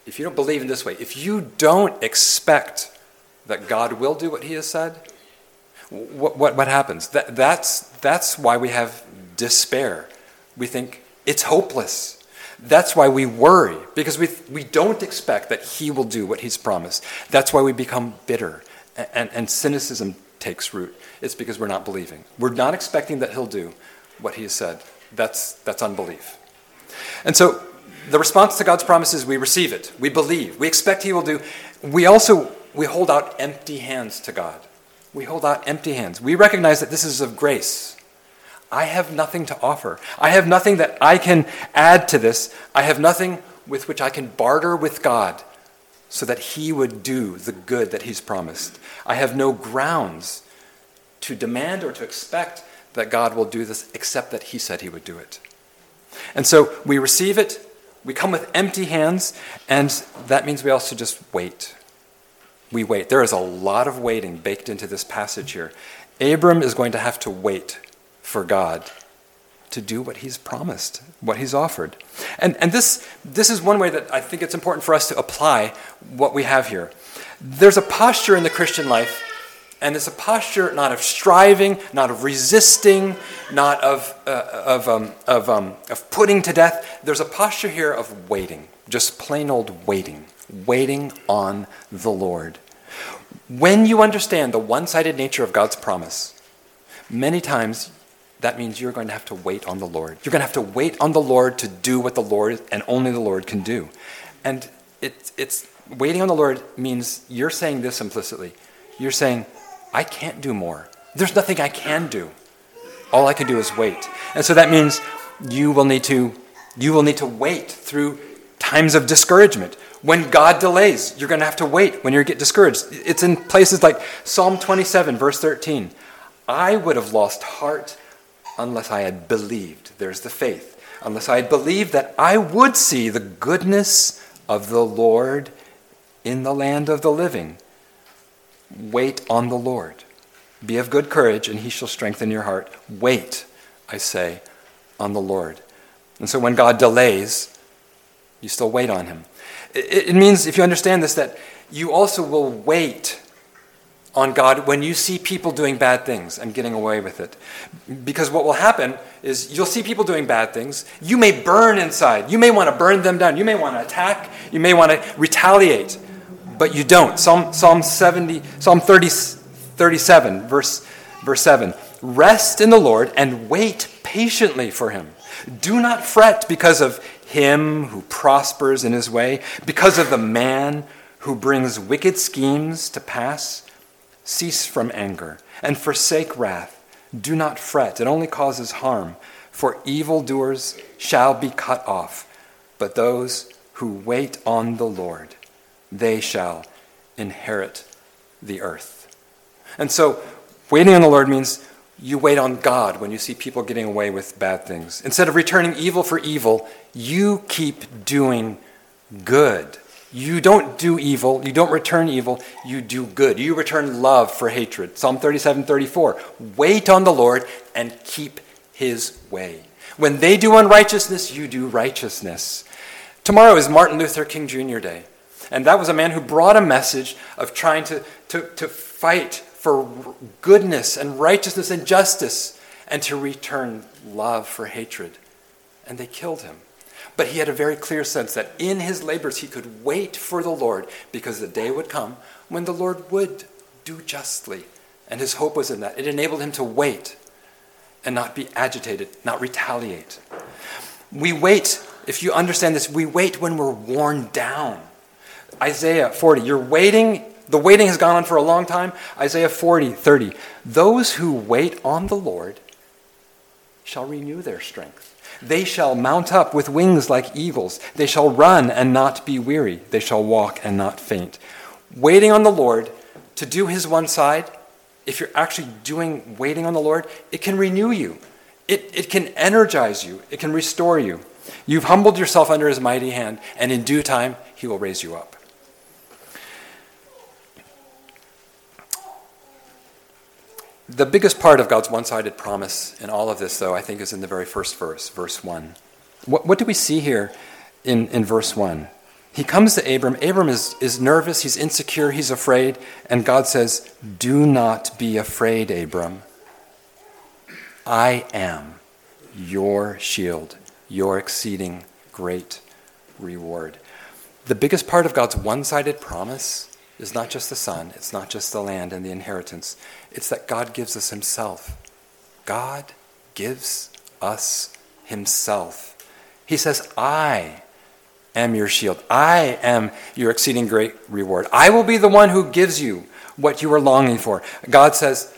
if 0.05 0.19
you 0.19 0.25
don't 0.25 0.35
believe 0.35 0.61
in 0.61 0.67
this 0.67 0.85
way, 0.85 0.95
if 0.99 1.17
you 1.17 1.51
don't 1.57 2.01
expect 2.03 2.91
that 3.47 3.67
God 3.67 3.93
will 3.93 4.15
do 4.15 4.29
what 4.29 4.43
he 4.43 4.53
has 4.53 4.65
said, 4.65 4.99
what, 5.89 6.37
what, 6.37 6.55
what 6.55 6.67
happens? 6.67 7.09
That, 7.09 7.35
that's, 7.35 7.81
that's 7.99 8.39
why 8.39 8.57
we 8.57 8.69
have 8.69 9.03
despair. 9.35 10.09
We 10.57 10.67
think 10.67 11.03
it's 11.25 11.43
hopeless. 11.43 12.23
That's 12.59 12.95
why 12.95 13.09
we 13.09 13.25
worry, 13.25 13.77
because 13.95 14.17
we, 14.17 14.29
we 14.49 14.63
don't 14.63 15.03
expect 15.03 15.49
that 15.49 15.63
he 15.63 15.91
will 15.91 16.05
do 16.05 16.25
what 16.25 16.39
he's 16.39 16.57
promised. 16.57 17.03
That's 17.29 17.53
why 17.53 17.61
we 17.61 17.73
become 17.73 18.15
bitter, 18.25 18.63
and, 18.95 19.07
and, 19.13 19.29
and 19.33 19.49
cynicism 19.49 20.15
takes 20.45 20.75
root. 20.75 20.95
It's 21.23 21.33
because 21.33 21.57
we're 21.57 21.65
not 21.67 21.85
believing. 21.85 22.23
We're 22.37 22.53
not 22.53 22.75
expecting 22.75 23.17
that 23.17 23.31
he'll 23.31 23.47
do 23.47 23.73
what 24.21 24.35
he 24.35 24.43
has 24.43 24.51
said. 24.51 24.83
That's, 25.11 25.53
that's 25.53 25.81
unbelief. 25.81 26.37
And 27.25 27.35
so 27.35 27.63
the 28.11 28.19
response 28.19 28.59
to 28.59 28.63
God's 28.63 28.83
promise 28.83 29.15
is 29.15 29.25
we 29.25 29.37
receive 29.37 29.73
it, 29.73 29.91
we 29.99 30.09
believe, 30.09 30.59
we 30.59 30.67
expect 30.67 31.01
he 31.01 31.13
will 31.13 31.23
do. 31.23 31.41
We 31.81 32.05
also 32.05 32.51
we 32.75 32.85
hold 32.85 33.09
out 33.09 33.35
empty 33.39 33.79
hands 33.79 34.19
to 34.21 34.31
God. 34.31 34.61
We 35.15 35.23
hold 35.23 35.45
out 35.45 35.67
empty 35.67 35.93
hands. 35.93 36.21
We 36.21 36.35
recognize 36.35 36.79
that 36.79 36.91
this 36.91 37.03
is 37.03 37.21
of 37.21 37.35
grace. 37.35 37.97
I 38.71 38.83
have 38.83 39.11
nothing 39.11 39.47
to 39.47 39.59
offer. 39.61 39.99
I 40.19 40.29
have 40.29 40.47
nothing 40.47 40.77
that 40.77 40.97
I 41.01 41.17
can 41.17 41.47
add 41.73 42.07
to 42.09 42.19
this. 42.19 42.53
I 42.75 42.83
have 42.83 42.99
nothing 42.99 43.41
with 43.65 43.87
which 43.87 44.01
I 44.01 44.11
can 44.11 44.27
barter 44.27 44.75
with 44.75 45.01
God 45.01 45.41
so 46.15 46.25
that 46.25 46.39
He 46.39 46.71
would 46.71 47.03
do 47.03 47.35
the 47.37 47.51
good 47.51 47.91
that 47.91 48.03
He's 48.03 48.21
promised. 48.21 48.79
I 49.05 49.15
have 49.15 49.35
no 49.35 49.51
grounds 49.51 50.43
to 51.21 51.35
demand 51.35 51.83
or 51.83 51.91
to 51.91 52.03
expect 52.03 52.63
that 52.93 53.09
God 53.09 53.35
will 53.35 53.43
do 53.43 53.65
this 53.65 53.91
except 53.93 54.31
that 54.31 54.43
He 54.43 54.57
said 54.57 54.79
He 54.79 54.87
would 54.87 55.03
do 55.03 55.17
it. 55.17 55.41
And 56.33 56.47
so 56.47 56.73
we 56.85 56.97
receive 56.97 57.37
it, 57.37 57.59
we 58.05 58.13
come 58.13 58.31
with 58.31 58.49
empty 58.53 58.85
hands, 58.85 59.37
and 59.67 59.89
that 60.27 60.45
means 60.45 60.63
we 60.63 60.71
also 60.71 60.95
just 60.95 61.21
wait 61.33 61.75
we 62.71 62.83
wait. 62.83 63.09
There 63.09 63.23
is 63.23 63.31
a 63.31 63.37
lot 63.37 63.87
of 63.87 63.99
waiting 63.99 64.37
baked 64.37 64.69
into 64.69 64.87
this 64.87 65.03
passage 65.03 65.51
here. 65.51 65.71
Abram 66.19 66.61
is 66.61 66.73
going 66.73 66.91
to 66.93 66.97
have 66.97 67.19
to 67.19 67.29
wait 67.29 67.79
for 68.21 68.43
God 68.43 68.89
to 69.71 69.81
do 69.81 70.01
what 70.01 70.17
he's 70.17 70.37
promised, 70.37 71.01
what 71.21 71.37
he's 71.37 71.53
offered. 71.53 71.95
And, 72.39 72.55
and 72.57 72.71
this, 72.71 73.07
this 73.23 73.49
is 73.49 73.61
one 73.61 73.79
way 73.79 73.89
that 73.89 74.13
I 74.13 74.21
think 74.21 74.41
it's 74.41 74.53
important 74.53 74.83
for 74.83 74.93
us 74.93 75.07
to 75.09 75.17
apply 75.17 75.73
what 76.15 76.33
we 76.33 76.43
have 76.43 76.69
here. 76.69 76.91
There's 77.41 77.77
a 77.77 77.81
posture 77.81 78.35
in 78.35 78.43
the 78.43 78.49
Christian 78.49 78.87
life, 78.87 79.21
And 79.81 79.95
it's 79.95 80.07
a 80.07 80.11
posture 80.11 80.73
not 80.73 80.91
of 80.91 81.01
striving, 81.01 81.77
not 81.93 82.09
of 82.09 82.23
resisting, 82.23 83.15
not 83.51 83.83
of, 83.83 84.17
uh, 84.25 84.63
of, 84.65 84.87
um, 84.87 85.11
of, 85.27 85.49
um, 85.49 85.75
of 85.89 86.09
putting 86.09 86.41
to 86.43 86.53
death. 86.53 86.99
There's 87.03 87.19
a 87.19 87.25
posture 87.25 87.69
here 87.69 87.91
of 87.91 88.29
waiting, 88.29 88.67
just 88.89 89.19
plain 89.19 89.51
old 89.51 89.85
waiting, 89.85 90.25
waiting 90.65 91.11
on 91.27 91.67
the 91.91 92.09
Lord. 92.09 92.57
When 93.47 93.85
you 93.85 94.01
understand 94.01 94.53
the 94.53 94.59
one 94.59 94.87
sided 94.87 95.17
nature 95.17 95.43
of 95.43 95.53
God's 95.53 95.75
promise, 95.75 96.33
many 97.09 97.41
times 97.41 97.91
that 98.41 98.57
means 98.57 98.79
you're 98.79 98.91
going 98.91 99.07
to 99.07 99.13
have 99.13 99.25
to 99.25 99.35
wait 99.35 99.67
on 99.67 99.79
the 99.79 99.87
Lord. 99.87 100.17
You're 100.23 100.31
going 100.31 100.41
to 100.41 100.45
have 100.45 100.53
to 100.53 100.61
wait 100.61 100.99
on 100.99 101.13
the 101.13 101.21
Lord 101.21 101.57
to 101.59 101.67
do 101.67 101.99
what 101.99 102.15
the 102.15 102.21
Lord 102.21 102.61
and 102.71 102.83
only 102.87 103.11
the 103.11 103.19
Lord 103.19 103.47
can 103.47 103.61
do. 103.61 103.89
And 104.43 104.67
it, 105.01 105.31
it's 105.37 105.67
waiting 105.89 106.21
on 106.21 106.27
the 106.27 106.35
Lord 106.35 106.61
means 106.77 107.25
you're 107.29 107.49
saying 107.49 107.81
this 107.81 108.01
implicitly. 108.01 108.53
You're 108.99 109.11
saying, 109.11 109.45
I 109.93 110.03
can't 110.03 110.41
do 110.41 110.53
more. 110.53 110.89
There's 111.15 111.35
nothing 111.35 111.61
I 111.61 111.69
can 111.69 112.07
do. 112.07 112.29
All 113.11 113.27
I 113.27 113.33
can 113.33 113.47
do 113.47 113.57
is 113.57 113.75
wait. 113.77 114.09
And 114.33 114.43
so 114.43 114.53
that 114.53 114.69
means 114.69 114.99
you 115.49 115.71
will 115.71 115.85
need 115.85 116.03
to 116.05 116.33
you 116.77 116.91
will 116.91 117.03
need 117.03 117.17
to 117.17 117.25
wait 117.25 117.71
through 117.71 118.19
times 118.59 118.95
of 118.95 119.07
discouragement. 119.07 119.75
When 120.01 120.29
God 120.29 120.59
delays, 120.59 121.15
you're 121.17 121.29
going 121.29 121.39
to 121.39 121.45
have 121.45 121.55
to 121.57 121.65
wait 121.65 122.03
when 122.03 122.11
you 122.11 122.21
get 122.25 122.37
discouraged. 122.37 122.85
It's 122.91 123.23
in 123.23 123.37
places 123.37 123.81
like 123.81 124.01
Psalm 124.25 124.59
27 124.59 125.17
verse 125.17 125.39
13. 125.39 125.91
I 126.49 126.75
would 126.75 126.97
have 126.97 127.13
lost 127.13 127.43
heart 127.43 127.97
unless 128.57 128.91
I 128.91 129.01
had 129.01 129.27
believed. 129.27 129.91
There's 129.97 130.21
the 130.21 130.29
faith. 130.29 130.71
Unless 131.01 131.29
I 131.29 131.37
had 131.37 131.49
believed 131.49 131.91
that 131.93 132.15
I 132.17 132.37
would 132.37 132.77
see 132.77 133.09
the 133.09 133.19
goodness 133.19 134.21
of 134.47 134.69
the 134.69 134.85
Lord 134.85 135.49
in 136.23 136.43
the 136.43 136.53
land 136.53 136.89
of 136.89 137.01
the 137.01 137.11
living. 137.11 137.57
Wait 138.75 139.25
on 139.29 139.49
the 139.49 139.57
Lord. 139.57 140.03
Be 140.65 140.77
of 140.77 140.89
good 140.89 141.09
courage, 141.09 141.47
and 141.47 141.59
he 141.59 141.69
shall 141.69 141.87
strengthen 141.87 142.31
your 142.31 142.43
heart. 142.43 142.73
Wait, 142.89 143.45
I 143.89 143.97
say, 143.97 144.41
on 144.99 145.13
the 145.13 145.21
Lord. 145.21 145.61
And 146.19 146.29
so 146.29 146.39
when 146.39 146.55
God 146.55 146.77
delays, 146.77 147.57
you 148.41 148.49
still 148.49 148.71
wait 148.71 148.89
on 148.89 149.05
him. 149.05 149.25
It, 149.73 150.15
means, 150.15 150.47
if 150.47 150.57
you 150.57 150.63
understand 150.63 151.03
this, 151.03 151.13
that 151.15 151.37
you 151.69 151.91
also 151.91 152.23
will 152.23 152.49
wait 152.49 153.21
on 154.15 154.33
God 154.33 154.65
when 154.65 154.81
you 154.81 154.93
see 154.93 155.19
people 155.19 155.51
doing 155.51 155.77
bad 155.77 156.05
things 156.05 156.39
and 156.39 156.53
getting 156.53 156.73
away 156.73 157.01
with 157.01 157.19
it. 157.19 157.35
Because 158.05 158.31
what 158.31 158.45
will 158.45 158.53
happen 158.53 158.95
is 159.21 159.55
you'll 159.55 159.65
see 159.65 159.83
people 159.83 160.03
doing 160.03 160.25
bad 160.25 160.53
things. 160.53 160.85
You 161.01 161.17
may 161.17 161.43
burn 161.43 161.77
inside. 161.77 162.31
You 162.31 162.39
may 162.39 162.51
want 162.51 162.69
to 162.69 162.75
burn 162.75 163.01
them 163.01 163.17
down. 163.17 163.37
You 163.37 163.45
may 163.45 163.55
want 163.55 163.75
to 163.75 163.85
attack. 163.85 164.31
You 164.51 164.59
may 164.59 164.73
want 164.73 164.91
to 164.91 165.03
retaliate 165.17 165.99
but 166.57 166.75
you 166.75 166.83
don't. 166.83 167.19
Psalm, 167.19 167.53
Psalm 167.53 167.83
70, 167.83 168.41
Psalm 168.59 168.79
30, 168.79 169.07
37, 169.09 170.47
verse, 170.47 170.85
verse 171.23 171.41
7. 171.41 171.73
Rest 172.01 172.61
in 172.61 172.69
the 172.69 172.79
Lord 172.79 173.11
and 173.15 173.49
wait 173.49 173.89
patiently 174.03 174.71
for 174.71 174.91
him. 174.91 175.11
Do 175.61 175.81
not 175.81 176.05
fret 176.05 176.45
because 176.47 176.81
of 176.81 177.03
him 177.25 177.85
who 177.85 178.01
prospers 178.03 178.83
in 178.83 178.93
his 178.93 179.09
way, 179.09 179.41
because 179.65 179.97
of 179.97 180.09
the 180.09 180.17
man 180.17 180.85
who 181.19 181.35
brings 181.35 181.79
wicked 181.79 182.17
schemes 182.17 182.89
to 182.91 182.99
pass. 182.99 183.64
Cease 184.25 184.65
from 184.65 184.91
anger 184.93 185.39
and 185.61 185.77
forsake 185.77 186.37
wrath. 186.37 186.83
Do 187.17 187.35
not 187.35 187.57
fret, 187.57 188.01
it 188.01 188.07
only 188.07 188.27
causes 188.27 188.71
harm. 188.71 189.15
For 189.51 189.77
evildoers 189.85 190.77
shall 190.97 191.33
be 191.33 191.49
cut 191.49 191.87
off, 191.87 192.27
but 192.77 192.95
those 192.95 193.49
who 193.75 193.93
wait 193.93 194.37
on 194.45 194.75
the 194.75 194.85
Lord 194.85 195.35
they 195.91 196.19
shall 196.19 196.65
inherit 197.17 197.85
the 198.41 198.61
earth. 198.61 199.15
And 199.77 199.91
so, 199.91 200.21
waiting 200.69 200.93
on 200.93 201.01
the 201.01 201.07
Lord 201.07 201.29
means 201.29 201.65
you 202.01 202.17
wait 202.17 202.37
on 202.37 202.57
God 202.57 202.99
when 202.99 203.11
you 203.11 203.17
see 203.17 203.33
people 203.33 203.63
getting 203.63 203.85
away 203.85 204.09
with 204.09 204.37
bad 204.37 204.65
things. 204.65 205.01
Instead 205.01 205.29
of 205.29 205.35
returning 205.35 205.75
evil 205.75 206.03
for 206.03 206.19
evil, 206.19 206.67
you 206.93 207.43
keep 207.47 208.05
doing 208.05 208.57
good. 209.23 209.77
You 210.15 210.39
don't 210.39 210.77
do 210.77 210.97
evil, 210.97 211.45
you 211.45 211.51
don't 211.51 211.71
return 211.71 212.07
evil, 212.07 212.41
you 212.65 212.79
do 212.79 213.05
good. 213.05 213.37
You 213.37 213.53
return 213.53 214.01
love 214.01 214.31
for 214.31 214.47
hatred. 214.47 214.97
Psalm 214.97 215.17
37 215.17 215.65
34. 215.65 216.21
Wait 216.55 216.87
on 216.87 217.03
the 217.03 217.11
Lord 217.11 217.43
and 217.75 217.93
keep 218.05 218.39
his 218.71 219.21
way. 219.29 219.65
When 219.97 220.21
they 220.21 220.37
do 220.37 220.55
unrighteousness, 220.55 221.35
you 221.35 221.49
do 221.49 221.67
righteousness. 221.67 222.63
Tomorrow 223.25 223.57
is 223.57 223.67
Martin 223.67 223.99
Luther 223.99 224.23
King 224.23 224.47
Jr. 224.47 224.79
Day. 224.79 225.03
And 225.51 225.65
that 225.65 225.79
was 225.79 225.89
a 225.89 225.93
man 225.93 226.11
who 226.11 226.21
brought 226.21 226.55
a 226.55 226.61
message 226.61 227.17
of 227.37 227.53
trying 227.53 227.83
to, 227.83 228.01
to, 228.29 228.47
to 228.55 228.69
fight 228.69 229.33
for 229.35 230.15
goodness 230.39 230.95
and 230.95 231.19
righteousness 231.19 231.69
and 231.69 231.85
justice 231.85 232.57
and 232.87 233.01
to 233.01 233.17
return 233.17 233.83
love 234.07 234.47
for 234.47 234.67
hatred. 234.67 235.17
And 235.85 235.97
they 235.97 236.07
killed 236.07 236.43
him. 236.43 236.61
But 237.17 237.27
he 237.27 237.39
had 237.39 237.49
a 237.49 237.53
very 237.53 237.75
clear 237.75 238.03
sense 238.03 238.33
that 238.33 238.51
in 238.59 238.79
his 238.79 239.03
labors 239.03 239.37
he 239.37 239.47
could 239.47 239.83
wait 239.83 240.15
for 240.15 240.43
the 240.43 240.49
Lord 240.49 240.87
because 241.11 241.39
the 241.39 241.47
day 241.47 241.71
would 241.71 241.89
come 241.89 242.17
when 242.49 242.65
the 242.65 242.73
Lord 242.73 243.11
would 243.11 243.45
do 243.83 244.01
justly. 244.01 244.63
And 245.07 245.19
his 245.19 245.35
hope 245.35 245.55
was 245.55 245.69
in 245.69 245.79
that. 245.81 245.97
It 245.97 246.07
enabled 246.07 246.41
him 246.41 246.51
to 246.53 246.63
wait 246.63 247.17
and 248.03 248.15
not 248.15 248.35
be 248.35 248.47
agitated, 248.55 249.09
not 249.23 249.41
retaliate. 249.41 250.19
We 251.11 251.33
wait, 251.33 251.85
if 252.07 252.21
you 252.21 252.33
understand 252.33 252.75
this, 252.75 252.89
we 252.89 253.05
wait 253.05 253.41
when 253.41 253.57
we're 253.57 253.71
worn 253.71 254.29
down. 254.33 254.81
Isaiah 255.61 256.09
40. 256.09 256.41
You're 256.41 256.57
waiting, 256.57 257.23
the 257.47 257.57
waiting 257.57 257.87
has 257.87 257.97
gone 257.97 258.15
on 258.15 258.23
for 258.23 258.37
a 258.37 258.41
long 258.41 258.65
time. 258.65 258.93
Isaiah 259.17 259.49
40, 259.49 259.93
30. 259.93 260.33
Those 260.65 261.13
who 261.13 261.33
wait 261.33 261.79
on 261.85 262.07
the 262.07 262.15
Lord 262.15 262.59
shall 263.83 264.05
renew 264.05 264.41
their 264.41 264.59
strength. 264.59 265.14
They 265.41 265.63
shall 265.63 265.95
mount 265.95 266.31
up 266.33 266.53
with 266.53 266.69
wings 266.69 267.09
like 267.09 267.35
eagles. 267.35 267.79
They 267.95 268.07
shall 268.07 268.29
run 268.29 268.71
and 268.71 268.93
not 268.93 269.25
be 269.25 269.39
weary. 269.39 269.81
They 269.91 269.99
shall 269.99 270.23
walk 270.23 270.59
and 270.63 270.77
not 270.77 270.99
faint. 270.99 271.39
Waiting 271.95 272.31
on 272.31 272.43
the 272.43 272.51
Lord 272.51 272.91
to 273.35 273.45
do 273.45 273.67
his 273.67 273.87
one 273.87 274.07
side, 274.07 274.49
if 275.05 275.19
you're 275.19 275.29
actually 275.35 275.67
doing 275.83 276.35
waiting 276.37 276.65
on 276.65 276.73
the 276.73 276.79
Lord, 276.79 277.07
it 277.31 277.41
can 277.41 277.57
renew 277.57 277.91
you. 277.91 278.17
It, 278.67 278.89
it 278.93 279.09
can 279.09 279.27
energize 279.29 280.03
you. 280.03 280.21
It 280.31 280.39
can 280.39 280.51
restore 280.51 280.97
you. 280.97 281.19
You've 281.67 281.83
humbled 281.85 282.17
yourself 282.17 282.49
under 282.49 282.67
his 282.67 282.79
mighty 282.79 283.11
hand, 283.11 283.39
and 283.57 283.71
in 283.71 283.83
due 283.83 284.01
time, 284.01 284.35
he 284.55 284.67
will 284.67 284.79
raise 284.79 285.03
you 285.03 285.15
up. 285.15 285.34
The 290.87 291.05
biggest 291.05 291.39
part 291.39 291.59
of 291.59 291.67
God's 291.67 291.89
one 291.89 292.05
sided 292.05 292.37
promise 292.37 292.99
in 293.01 293.09
all 293.09 293.29
of 293.29 293.39
this, 293.39 293.57
though, 293.57 293.73
I 293.73 293.81
think, 293.81 294.01
is 294.01 294.13
in 294.13 294.21
the 294.21 294.27
very 294.27 294.45
first 294.45 294.77
verse, 294.77 295.09
verse 295.09 295.43
1. 295.43 295.75
What, 296.25 296.45
what 296.45 296.59
do 296.59 296.65
we 296.65 296.75
see 296.75 296.99
here 296.99 297.31
in, 297.83 298.07
in 298.09 298.23
verse 298.23 298.55
1? 298.55 298.87
He 299.33 299.43
comes 299.43 299.75
to 299.75 299.95
Abram. 299.95 300.15
Abram 300.21 300.47
is, 300.47 300.75
is 300.79 301.01
nervous, 301.01 301.41
he's 301.41 301.57
insecure, 301.57 302.11
he's 302.11 302.31
afraid, 302.31 302.77
and 303.09 303.25
God 303.25 303.47
says, 303.47 303.91
Do 304.19 304.45
not 304.45 304.97
be 304.99 305.17
afraid, 305.17 305.71
Abram. 305.71 306.21
I 307.85 308.25
am 308.33 308.75
your 309.35 309.97
shield, 309.99 310.55
your 310.87 311.17
exceeding 311.17 311.83
great 312.13 312.61
reward. 313.19 313.77
The 314.45 314.55
biggest 314.55 314.87
part 314.87 315.05
of 315.07 315.13
God's 315.13 315.35
one 315.35 315.63
sided 315.63 315.99
promise 315.99 316.74
is 316.99 317.13
not 317.13 317.29
just 317.29 317.49
the 317.49 317.55
son, 317.55 317.91
it's 317.95 318.13
not 318.13 318.29
just 318.29 318.51
the 318.51 318.61
land 318.61 318.93
and 318.93 319.05
the 319.05 319.11
inheritance, 319.11 319.77
it's 320.11 320.29
that 320.29 320.47
God 320.47 320.73
gives 320.73 320.95
us 320.95 321.09
Himself. 321.09 321.81
God 322.45 322.93
gives 323.33 323.91
us 324.21 324.75
Himself. 325.03 325.91
He 326.45 326.57
says, 326.57 326.91
I 326.97 327.63
am 328.35 328.55
your 328.55 328.67
shield. 328.67 329.03
I 329.09 329.59
am 329.61 329.91
your 330.15 330.31
exceeding 330.31 330.67
great 330.67 330.93
reward. 331.09 331.47
I 331.51 331.69
will 331.69 331.83
be 331.83 331.97
the 331.97 332.07
one 332.07 332.29
who 332.29 332.51
gives 332.51 332.81
you 332.81 333.05
what 333.35 333.61
you 333.61 333.73
are 333.73 333.81
longing 333.81 334.17
for. 334.17 334.41
God 334.69 334.95
says, 334.95 335.35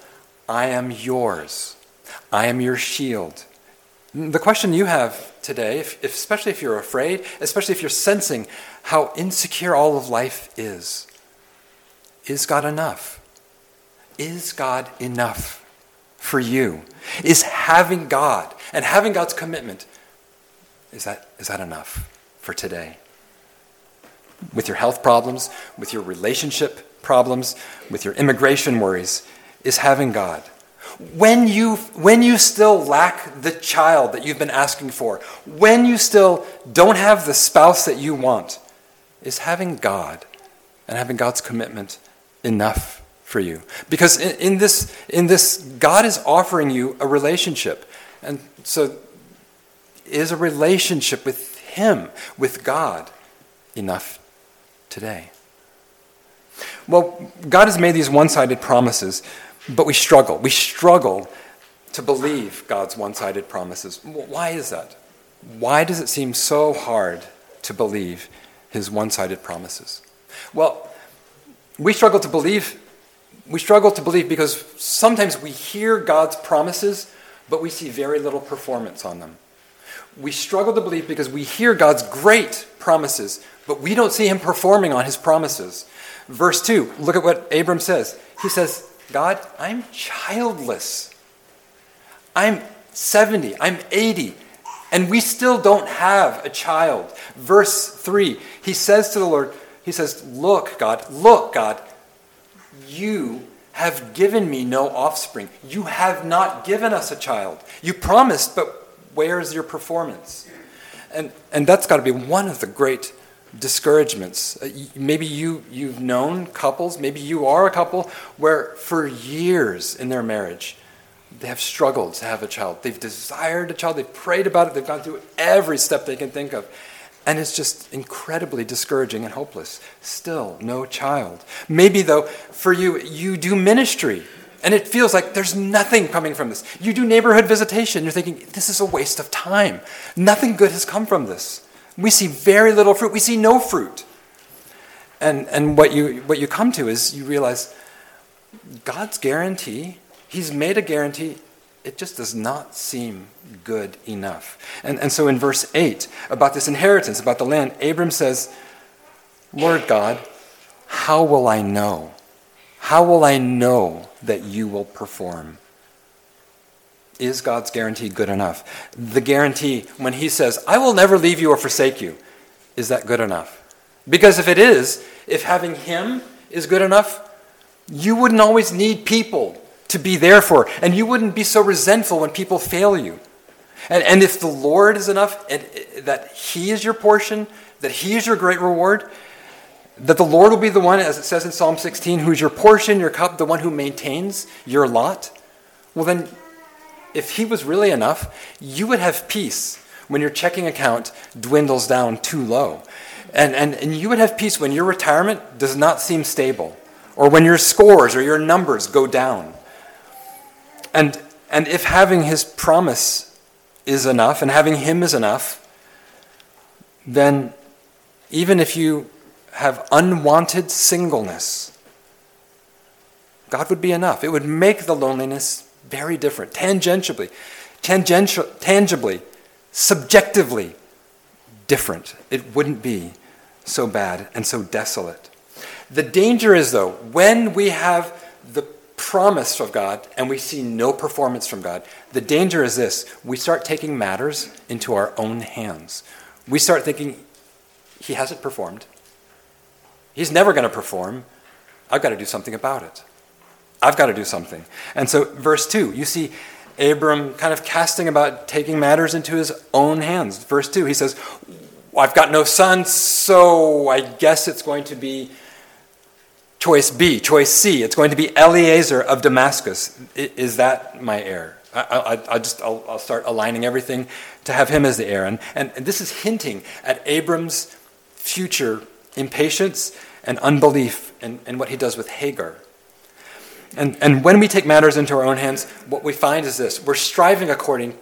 I 0.47 0.67
am 0.67 0.91
yours. 0.91 1.75
I 2.31 2.47
am 2.47 2.61
your 2.61 2.77
shield. 2.77 3.45
The 4.13 4.39
question 4.39 4.73
you 4.73 4.85
have 4.85 5.39
today, 5.41 5.79
if, 5.79 6.03
if, 6.03 6.13
especially 6.13 6.51
if 6.51 6.61
you're 6.61 6.79
afraid, 6.79 7.23
especially 7.39 7.73
if 7.73 7.81
you're 7.81 7.89
sensing 7.89 8.47
how 8.83 9.13
insecure 9.15 9.75
all 9.75 9.97
of 9.97 10.09
life 10.09 10.49
is, 10.57 11.07
is 12.27 12.45
God 12.45 12.65
enough? 12.65 13.21
Is 14.17 14.53
God 14.53 14.89
enough 14.99 15.65
for 16.17 16.39
you? 16.39 16.81
Is 17.23 17.43
having 17.43 18.07
God 18.07 18.53
and 18.73 18.83
having 18.83 19.13
God's 19.13 19.33
commitment, 19.33 19.85
is 20.91 21.03
that, 21.05 21.29
is 21.39 21.47
that 21.47 21.59
enough 21.59 22.09
for 22.39 22.53
today? 22.53 22.97
With 24.53 24.67
your 24.67 24.77
health 24.77 25.01
problems, 25.01 25.49
with 25.77 25.93
your 25.93 26.01
relationship 26.01 27.01
problems, 27.01 27.55
with 27.89 28.05
your 28.05 28.13
immigration 28.15 28.79
worries, 28.79 29.27
is 29.63 29.77
having 29.77 30.11
God. 30.11 30.43
When 31.13 31.47
you, 31.47 31.75
when 31.75 32.21
you 32.23 32.37
still 32.37 32.83
lack 32.83 33.41
the 33.41 33.51
child 33.51 34.13
that 34.13 34.25
you've 34.25 34.39
been 34.39 34.49
asking 34.49 34.91
for, 34.91 35.19
when 35.45 35.85
you 35.85 35.97
still 35.97 36.45
don't 36.71 36.97
have 36.97 37.25
the 37.25 37.33
spouse 37.33 37.85
that 37.85 37.97
you 37.97 38.15
want, 38.15 38.59
is 39.21 39.39
having 39.39 39.77
God 39.77 40.25
and 40.87 40.97
having 40.97 41.17
God's 41.17 41.41
commitment 41.41 41.99
enough 42.43 43.03
for 43.23 43.39
you. 43.39 43.61
Because 43.89 44.19
in, 44.19 44.35
in, 44.39 44.57
this, 44.57 44.95
in 45.09 45.27
this, 45.27 45.57
God 45.79 46.05
is 46.05 46.17
offering 46.25 46.69
you 46.69 46.95
a 46.99 47.07
relationship. 47.07 47.89
And 48.21 48.39
so, 48.63 48.97
is 50.05 50.31
a 50.31 50.37
relationship 50.37 51.25
with 51.25 51.59
Him, 51.59 52.09
with 52.37 52.63
God, 52.63 53.11
enough 53.75 54.19
today? 54.89 55.31
Well, 56.87 57.31
God 57.49 57.67
has 57.67 57.77
made 57.77 57.91
these 57.91 58.09
one 58.09 58.29
sided 58.29 58.61
promises, 58.61 59.21
but 59.67 59.85
we 59.85 59.93
struggle. 59.93 60.37
We 60.37 60.49
struggle 60.49 61.29
to 61.93 62.01
believe 62.01 62.63
God's 62.67 62.97
one 62.97 63.13
sided 63.13 63.49
promises. 63.49 63.99
Why 64.03 64.49
is 64.49 64.69
that? 64.69 64.95
Why 65.59 65.83
does 65.83 65.99
it 65.99 66.07
seem 66.07 66.33
so 66.33 66.73
hard 66.73 67.23
to 67.63 67.73
believe 67.73 68.29
His 68.69 68.89
one 68.89 69.09
sided 69.09 69.43
promises? 69.43 70.01
Well, 70.53 70.86
we 71.77 71.93
struggle 71.93 72.19
to 72.19 72.27
believe. 72.27 72.81
We 73.47 73.59
struggle 73.59 73.91
to 73.91 74.01
believe 74.01 74.27
because 74.27 74.65
sometimes 74.77 75.41
we 75.41 75.51
hear 75.51 75.99
God's 75.99 76.35
promises, 76.35 77.13
but 77.49 77.61
we 77.61 77.69
see 77.69 77.89
very 77.89 78.19
little 78.19 78.41
performance 78.41 79.05
on 79.05 79.19
them. 79.19 79.37
We 80.19 80.31
struggle 80.31 80.73
to 80.73 80.81
believe 80.81 81.07
because 81.07 81.29
we 81.29 81.43
hear 81.43 81.73
God's 81.75 82.03
great 82.03 82.67
promises, 82.79 83.45
but 83.67 83.79
we 83.79 83.95
don't 83.95 84.11
see 84.11 84.27
Him 84.27 84.39
performing 84.39 84.91
on 84.91 85.05
His 85.05 85.15
promises. 85.15 85.87
Verse 86.27 86.61
2, 86.61 86.93
look 86.99 87.15
at 87.15 87.23
what 87.23 87.53
Abram 87.53 87.79
says. 87.79 88.19
He 88.41 88.49
says, 88.49 88.89
God, 89.11 89.39
I'm 89.57 89.83
childless. 89.91 91.13
I'm 92.35 92.61
70, 92.91 93.55
I'm 93.59 93.77
80, 93.91 94.33
and 94.91 95.09
we 95.09 95.19
still 95.19 95.59
don't 95.59 95.87
have 95.87 96.43
a 96.45 96.49
child. 96.49 97.11
Verse 97.35 97.87
3, 97.87 98.39
he 98.63 98.73
says 98.73 99.11
to 99.11 99.19
the 99.19 99.25
Lord, 99.25 99.53
He 99.87 99.93
says, 99.93 100.21
Look, 100.25 100.77
God, 100.79 101.09
look, 101.09 101.53
God, 101.53 101.81
you 102.89 103.47
have 103.71 104.13
given 104.13 104.49
me 104.49 104.65
no 104.65 104.89
offspring. 104.89 105.47
You 105.65 105.83
have 105.83 106.25
not 106.25 106.65
given 106.65 106.91
us 106.91 107.09
a 107.09 107.15
child. 107.15 107.59
You 107.81 107.93
promised, 107.93 108.53
but 108.53 108.67
where's 109.15 109.53
your 109.53 109.63
performance? 109.63 110.51
And, 111.13 111.31
and 111.53 111.65
that's 111.65 111.87
got 111.87 111.97
to 111.97 112.03
be 112.03 112.11
one 112.11 112.49
of 112.49 112.59
the 112.59 112.67
great 112.67 113.13
discouragements. 113.57 114.61
Uh, 114.61 114.67
maybe 114.93 115.25
you, 115.25 115.63
you've 115.71 116.01
known 116.01 116.47
couples, 116.47 116.99
maybe 116.99 117.21
you 117.21 117.45
are 117.45 117.65
a 117.65 117.71
couple 117.71 118.11
where 118.35 118.75
for 118.75 119.07
years 119.07 119.95
in 119.95 120.09
their 120.09 120.21
marriage, 120.21 120.75
they 121.39 121.47
have 121.47 121.61
struggled 121.61 122.15
to 122.15 122.25
have 122.25 122.43
a 122.43 122.47
child. 122.47 122.83
They've 122.83 122.99
desired 122.99 123.71
a 123.71 123.73
child, 123.73 123.95
they've 123.95 124.13
prayed 124.13 124.47
about 124.47 124.67
it, 124.67 124.73
they've 124.73 124.85
gone 124.85 124.99
through 124.99 125.21
every 125.37 125.77
step 125.77 126.05
they 126.05 126.17
can 126.17 126.29
think 126.29 126.51
of. 126.51 126.67
And 127.27 127.37
it's 127.37 127.55
just 127.55 127.93
incredibly 127.93 128.63
discouraging 128.63 129.23
and 129.23 129.33
hopeless. 129.33 129.81
Still, 130.01 130.57
no 130.61 130.85
child. 130.85 131.45
Maybe, 131.69 132.01
though, 132.01 132.23
for 132.23 132.73
you, 132.73 132.97
you 132.97 133.37
do 133.37 133.55
ministry 133.55 134.23
and 134.63 134.73
it 134.73 134.87
feels 134.87 135.13
like 135.13 135.33
there's 135.33 135.55
nothing 135.55 136.07
coming 136.07 136.33
from 136.33 136.49
this. 136.49 136.63
You 136.81 136.93
do 136.93 137.05
neighborhood 137.05 137.45
visitation, 137.45 138.03
you're 138.03 138.11
thinking, 138.11 138.43
this 138.53 138.69
is 138.69 138.79
a 138.79 138.85
waste 138.85 139.19
of 139.19 139.29
time. 139.29 139.81
Nothing 140.15 140.55
good 140.55 140.71
has 140.71 140.83
come 140.83 141.05
from 141.05 141.27
this. 141.27 141.65
We 141.97 142.09
see 142.09 142.27
very 142.27 142.73
little 142.73 142.93
fruit. 142.93 143.11
We 143.11 143.19
see 143.19 143.37
no 143.37 143.59
fruit. 143.59 144.03
And, 145.21 145.47
and 145.47 145.77
what, 145.77 145.93
you, 145.93 146.21
what 146.23 146.39
you 146.39 146.47
come 146.47 146.71
to 146.73 146.87
is 146.87 147.15
you 147.15 147.25
realize 147.25 147.73
God's 148.83 149.17
guarantee, 149.17 149.99
He's 150.27 150.51
made 150.51 150.77
a 150.77 150.81
guarantee, 150.81 151.37
it 151.87 151.97
just 151.97 152.17
does 152.17 152.35
not 152.35 152.75
seem 152.75 153.27
good 153.63 153.95
enough. 154.05 154.57
And, 154.83 154.99
and 154.99 155.09
so 155.09 155.29
in 155.29 155.39
verse 155.39 155.71
8, 155.73 156.09
about 156.29 156.53
this 156.53 156.67
inheritance, 156.67 157.21
about 157.21 157.37
the 157.37 157.45
land, 157.45 157.71
Abram 157.81 158.11
says, 158.11 158.53
Lord 159.53 159.87
God, 159.87 160.19
how 160.87 161.23
will 161.23 161.47
I 161.47 161.61
know? 161.61 162.11
How 162.79 163.05
will 163.05 163.23
I 163.23 163.37
know 163.37 164.09
that 164.21 164.43
you 164.43 164.67
will 164.67 164.83
perform? 164.83 165.59
Is 167.19 167.39
God's 167.39 167.71
guarantee 167.71 168.09
good 168.09 168.27
enough? 168.27 168.91
The 168.91 169.21
guarantee, 169.21 169.85
when 169.95 170.11
He 170.11 170.27
says, 170.27 170.61
I 170.67 170.77
will 170.79 170.93
never 170.93 171.17
leave 171.17 171.39
you 171.39 171.51
or 171.51 171.57
forsake 171.57 172.01
you, 172.01 172.17
is 172.75 172.89
that 172.89 173.07
good 173.07 173.21
enough? 173.21 173.63
Because 174.09 174.39
if 174.39 174.49
it 174.49 174.57
is, 174.57 175.07
if 175.25 175.43
having 175.43 175.75
Him 175.75 176.21
is 176.51 176.67
good 176.67 176.81
enough, 176.81 177.23
you 177.89 178.17
wouldn't 178.17 178.41
always 178.41 178.73
need 178.73 179.05
people 179.05 179.61
to 179.89 179.99
be 179.99 180.17
there 180.17 180.41
for, 180.41 180.67
and 180.81 180.93
you 180.93 181.05
wouldn't 181.05 181.35
be 181.35 181.43
so 181.43 181.61
resentful 181.61 182.19
when 182.19 182.29
people 182.29 182.59
fail 182.59 182.97
you. 182.97 183.19
And, 183.89 184.03
and 184.03 184.23
if 184.23 184.39
the 184.39 184.47
Lord 184.47 184.97
is 184.97 185.07
enough, 185.07 185.45
and 185.49 185.63
that 186.05 186.31
He 186.33 186.71
is 186.71 186.83
your 186.83 186.93
portion, 186.93 187.47
that 187.79 187.91
He 187.91 188.15
is 188.15 188.27
your 188.27 188.35
great 188.35 188.59
reward, 188.59 189.09
that 189.99 190.17
the 190.17 190.25
Lord 190.25 190.51
will 190.51 190.59
be 190.59 190.69
the 190.69 190.79
one, 190.79 190.99
as 190.99 191.17
it 191.17 191.23
says 191.23 191.45
in 191.45 191.51
Psalm 191.51 191.77
16, 191.77 192.19
who's 192.19 192.41
your 192.41 192.49
portion, 192.49 192.99
your 192.99 193.09
cup, 193.09 193.37
the 193.37 193.45
one 193.45 193.59
who 193.59 193.71
maintains 193.71 194.47
your 194.65 194.87
lot, 194.87 195.31
well, 195.95 196.05
then 196.05 196.27
if 197.15 197.37
he 197.37 197.45
was 197.45 197.63
really 197.63 197.89
enough, 197.89 198.55
you 198.61 198.85
would 198.85 198.99
have 198.99 199.27
peace 199.27 199.83
when 200.07 200.21
your 200.21 200.29
checking 200.29 200.67
account 200.67 201.11
dwindles 201.37 201.87
down 201.87 202.17
too 202.17 202.43
low. 202.43 202.83
And, 203.33 203.55
and, 203.55 203.73
and 203.73 203.95
you 203.95 204.09
would 204.09 204.19
have 204.19 204.37
peace 204.37 204.59
when 204.59 204.71
your 204.71 204.85
retirement 204.85 205.57
does 205.57 205.75
not 205.75 205.99
seem 205.99 206.23
stable, 206.23 206.77
or 207.15 207.29
when 207.29 207.43
your 207.43 207.57
scores 207.57 208.15
or 208.15 208.21
your 208.21 208.37
numbers 208.37 208.85
go 208.85 209.07
down. 209.07 209.53
And, 210.93 211.19
and 211.49 211.67
if 211.67 211.85
having 211.85 212.23
his 212.23 212.43
promise 212.43 213.39
is 213.85 214.05
enough, 214.05 214.41
and 214.41 214.51
having 214.51 214.75
him 214.75 215.03
is 215.03 215.13
enough, 215.13 215.65
then 217.05 217.53
even 218.29 218.59
if 218.59 218.75
you 218.75 219.09
have 219.53 219.87
unwanted 219.91 220.69
singleness, 220.69 221.77
God 223.49 223.69
would 223.69 223.81
be 223.81 223.91
enough. 223.91 224.23
It 224.23 224.29
would 224.29 224.45
make 224.45 224.85
the 224.85 224.95
loneliness 224.95 225.69
very 225.89 226.17
different, 226.17 226.53
tangentially, 226.53 227.31
tangential, 227.81 228.43
tangibly, 228.59 229.21
subjectively 229.71 230.75
different. 231.67 232.15
It 232.29 232.55
wouldn't 232.55 232.81
be 232.81 233.13
so 233.63 233.87
bad 233.87 234.27
and 234.33 234.45
so 234.45 234.63
desolate. 234.63 235.29
The 235.89 236.03
danger 236.03 236.53
is, 236.53 236.71
though, 236.71 236.91
when 236.91 237.53
we 237.53 237.69
have 237.69 238.13
promise 238.97 239.61
of 239.61 239.71
God 239.71 240.05
and 240.17 240.29
we 240.29 240.37
see 240.37 240.61
no 240.61 240.91
performance 240.91 241.47
from 241.47 241.61
God, 241.61 241.83
the 242.11 242.19
danger 242.19 242.63
is 242.63 242.75
this 242.75 243.05
we 243.23 243.37
start 243.37 243.63
taking 243.63 243.97
matters 243.97 244.53
into 244.67 244.93
our 244.93 245.13
own 245.17 245.39
hands. 245.39 246.03
We 246.47 246.59
start 246.59 246.83
thinking, 246.83 247.23
He 248.01 248.13
hasn't 248.15 248.41
performed. 248.41 248.85
He's 250.13 250.31
never 250.31 250.51
going 250.51 250.63
to 250.63 250.69
perform. 250.69 251.23
I've 251.89 252.01
got 252.01 252.09
to 252.09 252.17
do 252.17 252.25
something 252.25 252.53
about 252.53 252.83
it. 252.83 253.03
I've 253.81 253.95
got 253.95 254.07
to 254.07 254.13
do 254.13 254.25
something. 254.25 254.65
And 254.95 255.07
so, 255.09 255.25
verse 255.25 255.67
2, 255.67 255.93
you 255.93 256.05
see 256.05 256.31
Abram 256.79 257.33
kind 257.35 257.53
of 257.53 257.63
casting 257.63 258.07
about 258.07 258.47
taking 258.47 258.79
matters 258.79 259.13
into 259.13 259.35
his 259.35 259.51
own 259.73 260.01
hands. 260.01 260.43
Verse 260.43 260.69
2, 260.69 260.85
he 260.85 260.93
says, 260.93 261.15
I've 261.97 262.13
got 262.13 262.31
no 262.31 262.43
son, 262.43 262.85
so 262.85 263.87
I 263.87 264.01
guess 264.01 264.47
it's 264.47 264.61
going 264.61 264.83
to 264.85 264.95
be 264.95 265.31
choice 266.67 266.91
B, 266.91 267.21
choice 267.21 267.49
C. 267.49 267.81
It's 267.81 267.95
going 267.95 268.09
to 268.09 268.17
be 268.17 268.35
Eliezer 268.37 269.01
of 269.01 269.21
Damascus. 269.21 269.97
Is 270.15 270.57
that 270.57 271.01
my 271.01 271.23
heir? 271.23 271.55
I, 271.73 272.21
I 272.29 272.39
just, 272.39 272.61
I'll, 272.61 272.83
I'll, 272.89 272.99
start 272.99 273.23
aligning 273.25 273.63
everything 273.63 274.07
to 274.43 274.51
have 274.51 274.67
him 274.67 274.83
as 274.83 274.97
the 274.97 275.05
heir. 275.05 275.23
And, 275.23 275.39
and 275.55 275.71
this 275.71 276.01
is 276.01 276.23
hinting 276.23 276.63
at 276.83 277.01
Abram's 277.05 277.73
future 278.15 278.81
impatience 279.15 279.97
and 280.25 280.39
unbelief 280.39 281.13
in, 281.23 281.39
in 281.47 281.57
what 281.57 281.69
he 281.69 281.77
does 281.77 281.95
with 281.95 282.09
Hagar. 282.09 282.55
And, 283.77 283.97
and 284.01 284.21
when 284.21 284.37
we 284.41 284.49
take 284.49 284.65
matters 284.65 284.97
into 284.97 285.13
our 285.13 285.23
own 285.23 285.37
hands, 285.37 285.63
what 285.87 286.03
we 286.03 286.11
find 286.11 286.45
is 286.45 286.57
this 286.57 286.85
we're 286.85 286.95
striving 286.95 287.49
according, 287.49 287.97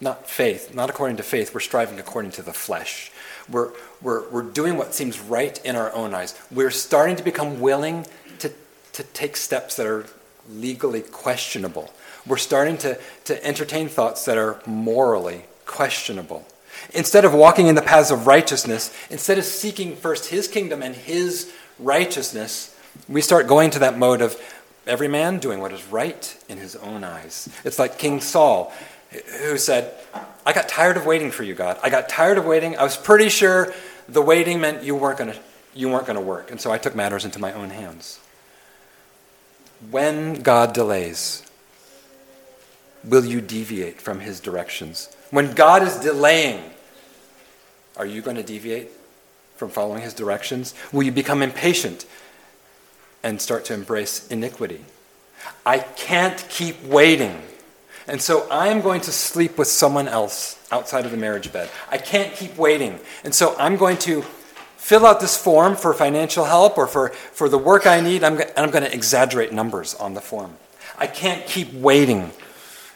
not 0.00 0.28
faith, 0.28 0.74
not 0.74 0.90
according 0.90 1.18
to 1.18 1.22
faith, 1.22 1.54
we're 1.54 1.60
striving 1.60 2.00
according 2.00 2.32
to 2.32 2.42
the 2.42 2.52
flesh. 2.52 3.12
We're, 3.50 3.72
we're, 4.02 4.28
we're 4.30 4.42
doing 4.42 4.76
what 4.76 4.94
seems 4.94 5.20
right 5.20 5.58
in 5.64 5.76
our 5.76 5.92
own 5.94 6.14
eyes. 6.14 6.38
We're 6.50 6.70
starting 6.70 7.16
to 7.16 7.22
become 7.22 7.60
willing 7.60 8.06
to, 8.40 8.52
to 8.92 9.02
take 9.02 9.36
steps 9.36 9.76
that 9.76 9.86
are 9.86 10.06
legally 10.50 11.02
questionable. 11.02 11.92
We're 12.26 12.36
starting 12.36 12.76
to, 12.78 12.98
to 13.24 13.44
entertain 13.44 13.88
thoughts 13.88 14.24
that 14.26 14.36
are 14.38 14.60
morally 14.66 15.44
questionable. 15.66 16.46
Instead 16.94 17.24
of 17.24 17.34
walking 17.34 17.66
in 17.66 17.74
the 17.74 17.82
paths 17.82 18.10
of 18.10 18.26
righteousness, 18.26 18.94
instead 19.10 19.38
of 19.38 19.44
seeking 19.44 19.96
first 19.96 20.30
His 20.30 20.46
kingdom 20.48 20.82
and 20.82 20.94
His 20.94 21.52
righteousness, 21.78 22.76
we 23.08 23.20
start 23.20 23.46
going 23.46 23.70
to 23.70 23.78
that 23.80 23.98
mode 23.98 24.20
of 24.20 24.36
every 24.88 25.08
man 25.08 25.38
doing 25.38 25.60
what 25.60 25.72
is 25.72 25.84
right 25.86 26.36
in 26.48 26.58
his 26.58 26.74
own 26.76 27.04
eyes. 27.04 27.48
It's 27.64 27.78
like 27.78 27.98
King 27.98 28.20
Saul, 28.20 28.72
who 29.10 29.56
said, 29.58 29.94
I 30.44 30.52
got 30.52 30.68
tired 30.68 30.96
of 30.96 31.06
waiting 31.06 31.30
for 31.30 31.42
you, 31.42 31.54
God. 31.54 31.78
I 31.82 31.90
got 31.90 32.08
tired 32.08 32.38
of 32.38 32.44
waiting. 32.44 32.76
I 32.76 32.82
was 32.82 32.96
pretty 32.96 33.28
sure 33.28 33.72
the 34.08 34.22
waiting 34.22 34.60
meant 34.60 34.82
you 34.82 34.94
weren't 34.94 35.18
going 35.18 35.32
to 35.32 35.38
you 35.74 35.88
weren't 35.88 36.06
going 36.06 36.18
to 36.18 36.24
work. 36.24 36.50
And 36.50 36.60
so 36.60 36.72
I 36.72 36.78
took 36.78 36.96
matters 36.96 37.24
into 37.24 37.38
my 37.38 37.52
own 37.52 37.70
hands. 37.70 38.18
When 39.90 40.42
God 40.42 40.72
delays, 40.72 41.48
will 43.04 43.24
you 43.24 43.40
deviate 43.40 44.00
from 44.00 44.20
his 44.20 44.40
directions? 44.40 45.14
When 45.30 45.52
God 45.52 45.84
is 45.84 45.96
delaying, 45.98 46.62
are 47.96 48.06
you 48.06 48.22
going 48.22 48.36
to 48.36 48.42
deviate 48.42 48.88
from 49.56 49.70
following 49.70 50.02
his 50.02 50.14
directions? 50.14 50.74
Will 50.92 51.04
you 51.04 51.12
become 51.12 51.42
impatient 51.42 52.06
and 53.22 53.40
start 53.40 53.64
to 53.66 53.74
embrace 53.74 54.26
iniquity. 54.28 54.84
I 55.64 55.78
can't 55.80 56.44
keep 56.48 56.82
waiting. 56.84 57.40
And 58.08 58.22
so 58.22 58.48
I'm 58.50 58.80
going 58.80 59.02
to 59.02 59.12
sleep 59.12 59.58
with 59.58 59.68
someone 59.68 60.08
else 60.08 60.58
outside 60.72 61.04
of 61.04 61.10
the 61.10 61.16
marriage 61.18 61.52
bed. 61.52 61.70
I 61.90 61.98
can't 61.98 62.34
keep 62.34 62.56
waiting. 62.56 62.98
And 63.22 63.34
so 63.34 63.54
I'm 63.58 63.76
going 63.76 63.98
to 63.98 64.22
fill 64.78 65.04
out 65.04 65.20
this 65.20 65.36
form 65.36 65.76
for 65.76 65.92
financial 65.92 66.46
help 66.46 66.78
or 66.78 66.86
for, 66.86 67.10
for 67.10 67.50
the 67.50 67.58
work 67.58 67.86
I 67.86 68.00
need, 68.00 68.24
I'm, 68.24 68.40
and 68.40 68.52
I'm 68.56 68.70
going 68.70 68.84
to 68.84 68.94
exaggerate 68.94 69.52
numbers 69.52 69.94
on 69.94 70.14
the 70.14 70.22
form. 70.22 70.56
I 70.98 71.06
can't 71.06 71.46
keep 71.46 71.72
waiting 71.74 72.32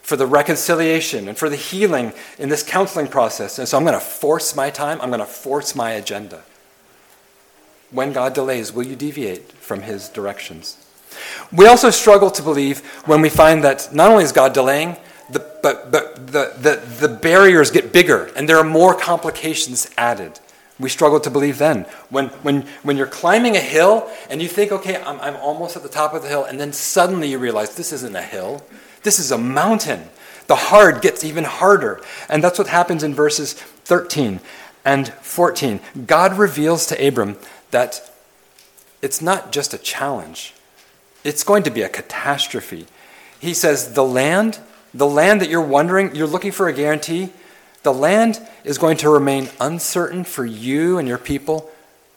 for 0.01 0.17
the 0.17 0.27
reconciliation 0.27 1.29
and 1.29 1.37
for 1.37 1.49
the 1.49 1.57
healing 1.57 2.13
in 2.39 2.49
this 2.49 2.63
counseling 2.63 3.09
process. 3.09 3.59
And 3.59 3.69
so 3.69 3.77
I'm 3.77 3.85
going 3.85 3.95
to 3.95 4.01
force 4.01 4.57
my 4.57 4.71
time, 4.71 5.01
I'm 5.03 5.11
going 5.11 5.21
to 5.21 5.27
force 5.27 5.75
my 5.75 5.91
agenda. 5.91 6.43
When 7.91 8.15
God 8.15 8.33
delays, 8.33 8.73
will 8.73 8.85
you 8.85 8.97
deviate 8.97 9.53
from 9.53 9.83
his 9.83 10.09
directions? 10.09 10.82
We 11.53 11.67
also 11.67 11.91
struggle 11.91 12.31
to 12.31 12.43
believe 12.43 12.81
when 13.07 13.21
we 13.21 13.29
find 13.29 13.63
that 13.65 13.95
not 13.95 14.11
only 14.11 14.25
is 14.25 14.33
God 14.33 14.53
delaying, 14.53 14.97
the, 15.31 15.41
but, 15.63 15.91
but 15.93 16.27
the, 16.27 16.55
the, 16.59 17.07
the 17.07 17.15
barriers 17.15 17.71
get 17.71 17.93
bigger 17.93 18.31
and 18.37 18.49
there 18.49 18.59
are 18.59 18.65
more 18.65 18.95
complications 18.95 19.91
added. 19.97 20.41
We 20.79 20.89
struggle 20.89 21.21
to 21.21 21.31
believe 21.31 21.59
then. 21.59 21.83
When, 22.11 22.29
when, 22.43 22.63
when 22.83 22.97
you're 22.97 23.07
climbing 23.07 23.57
a 23.57 23.61
hill 23.61 24.11
and 24.31 24.43
you 24.43 24.49
think, 24.49 24.73
okay, 24.73 24.97
I'm, 24.97 25.21
I'm 25.21 25.37
almost 25.37 25.77
at 25.77 25.83
the 25.83 25.89
top 25.89 26.15
of 26.15 26.23
the 26.23 26.29
hill, 26.29 26.45
and 26.45 26.59
then 26.59 26.73
suddenly 26.73 27.31
you 27.31 27.39
realize 27.39 27.77
this 27.77 27.93
isn't 27.93 28.17
a 28.17 28.23
hill, 28.23 28.65
this 29.03 29.19
is 29.19 29.31
a 29.31 29.39
mountain. 29.39 30.09
The 30.49 30.57
hard 30.57 31.03
gets 31.03 31.23
even 31.23 31.45
harder. 31.45 32.01
And 32.29 32.43
that's 32.43 32.59
what 32.59 32.69
happens 32.69 33.03
in 33.03 33.15
verses 33.15 33.53
13 33.53 34.41
and 34.85 35.09
14. 35.09 35.81
God 36.07 36.37
reveals 36.37 36.87
to 36.87 37.07
Abram 37.07 37.37
that 37.71 38.11
it's 39.01 39.23
not 39.23 39.53
just 39.53 39.75
a 39.75 39.79
challenge, 39.79 40.55
it's 41.25 41.45
going 41.45 41.63
to 41.65 41.71
be 41.71 41.83
a 41.83 41.89
catastrophe. 41.89 42.87
He 43.39 43.55
says, 43.55 43.95
The 43.95 44.05
land, 44.05 44.59
the 44.95 45.07
land 45.07 45.41
that 45.41 45.51
you're 45.51 45.61
wondering, 45.61 46.15
you're 46.15 46.27
looking 46.27 46.53
for 46.53 46.69
a 46.69 46.73
guarantee, 46.73 47.31
the 47.83 47.93
land 47.93 48.41
is 48.65 48.79
going 48.79 48.97
to 48.99 49.11
remain 49.11 49.51
uncertain 49.61 50.25
for 50.25 50.45
you 50.45 50.99
and 50.99 51.09
your 51.09 51.19
people 51.19 51.71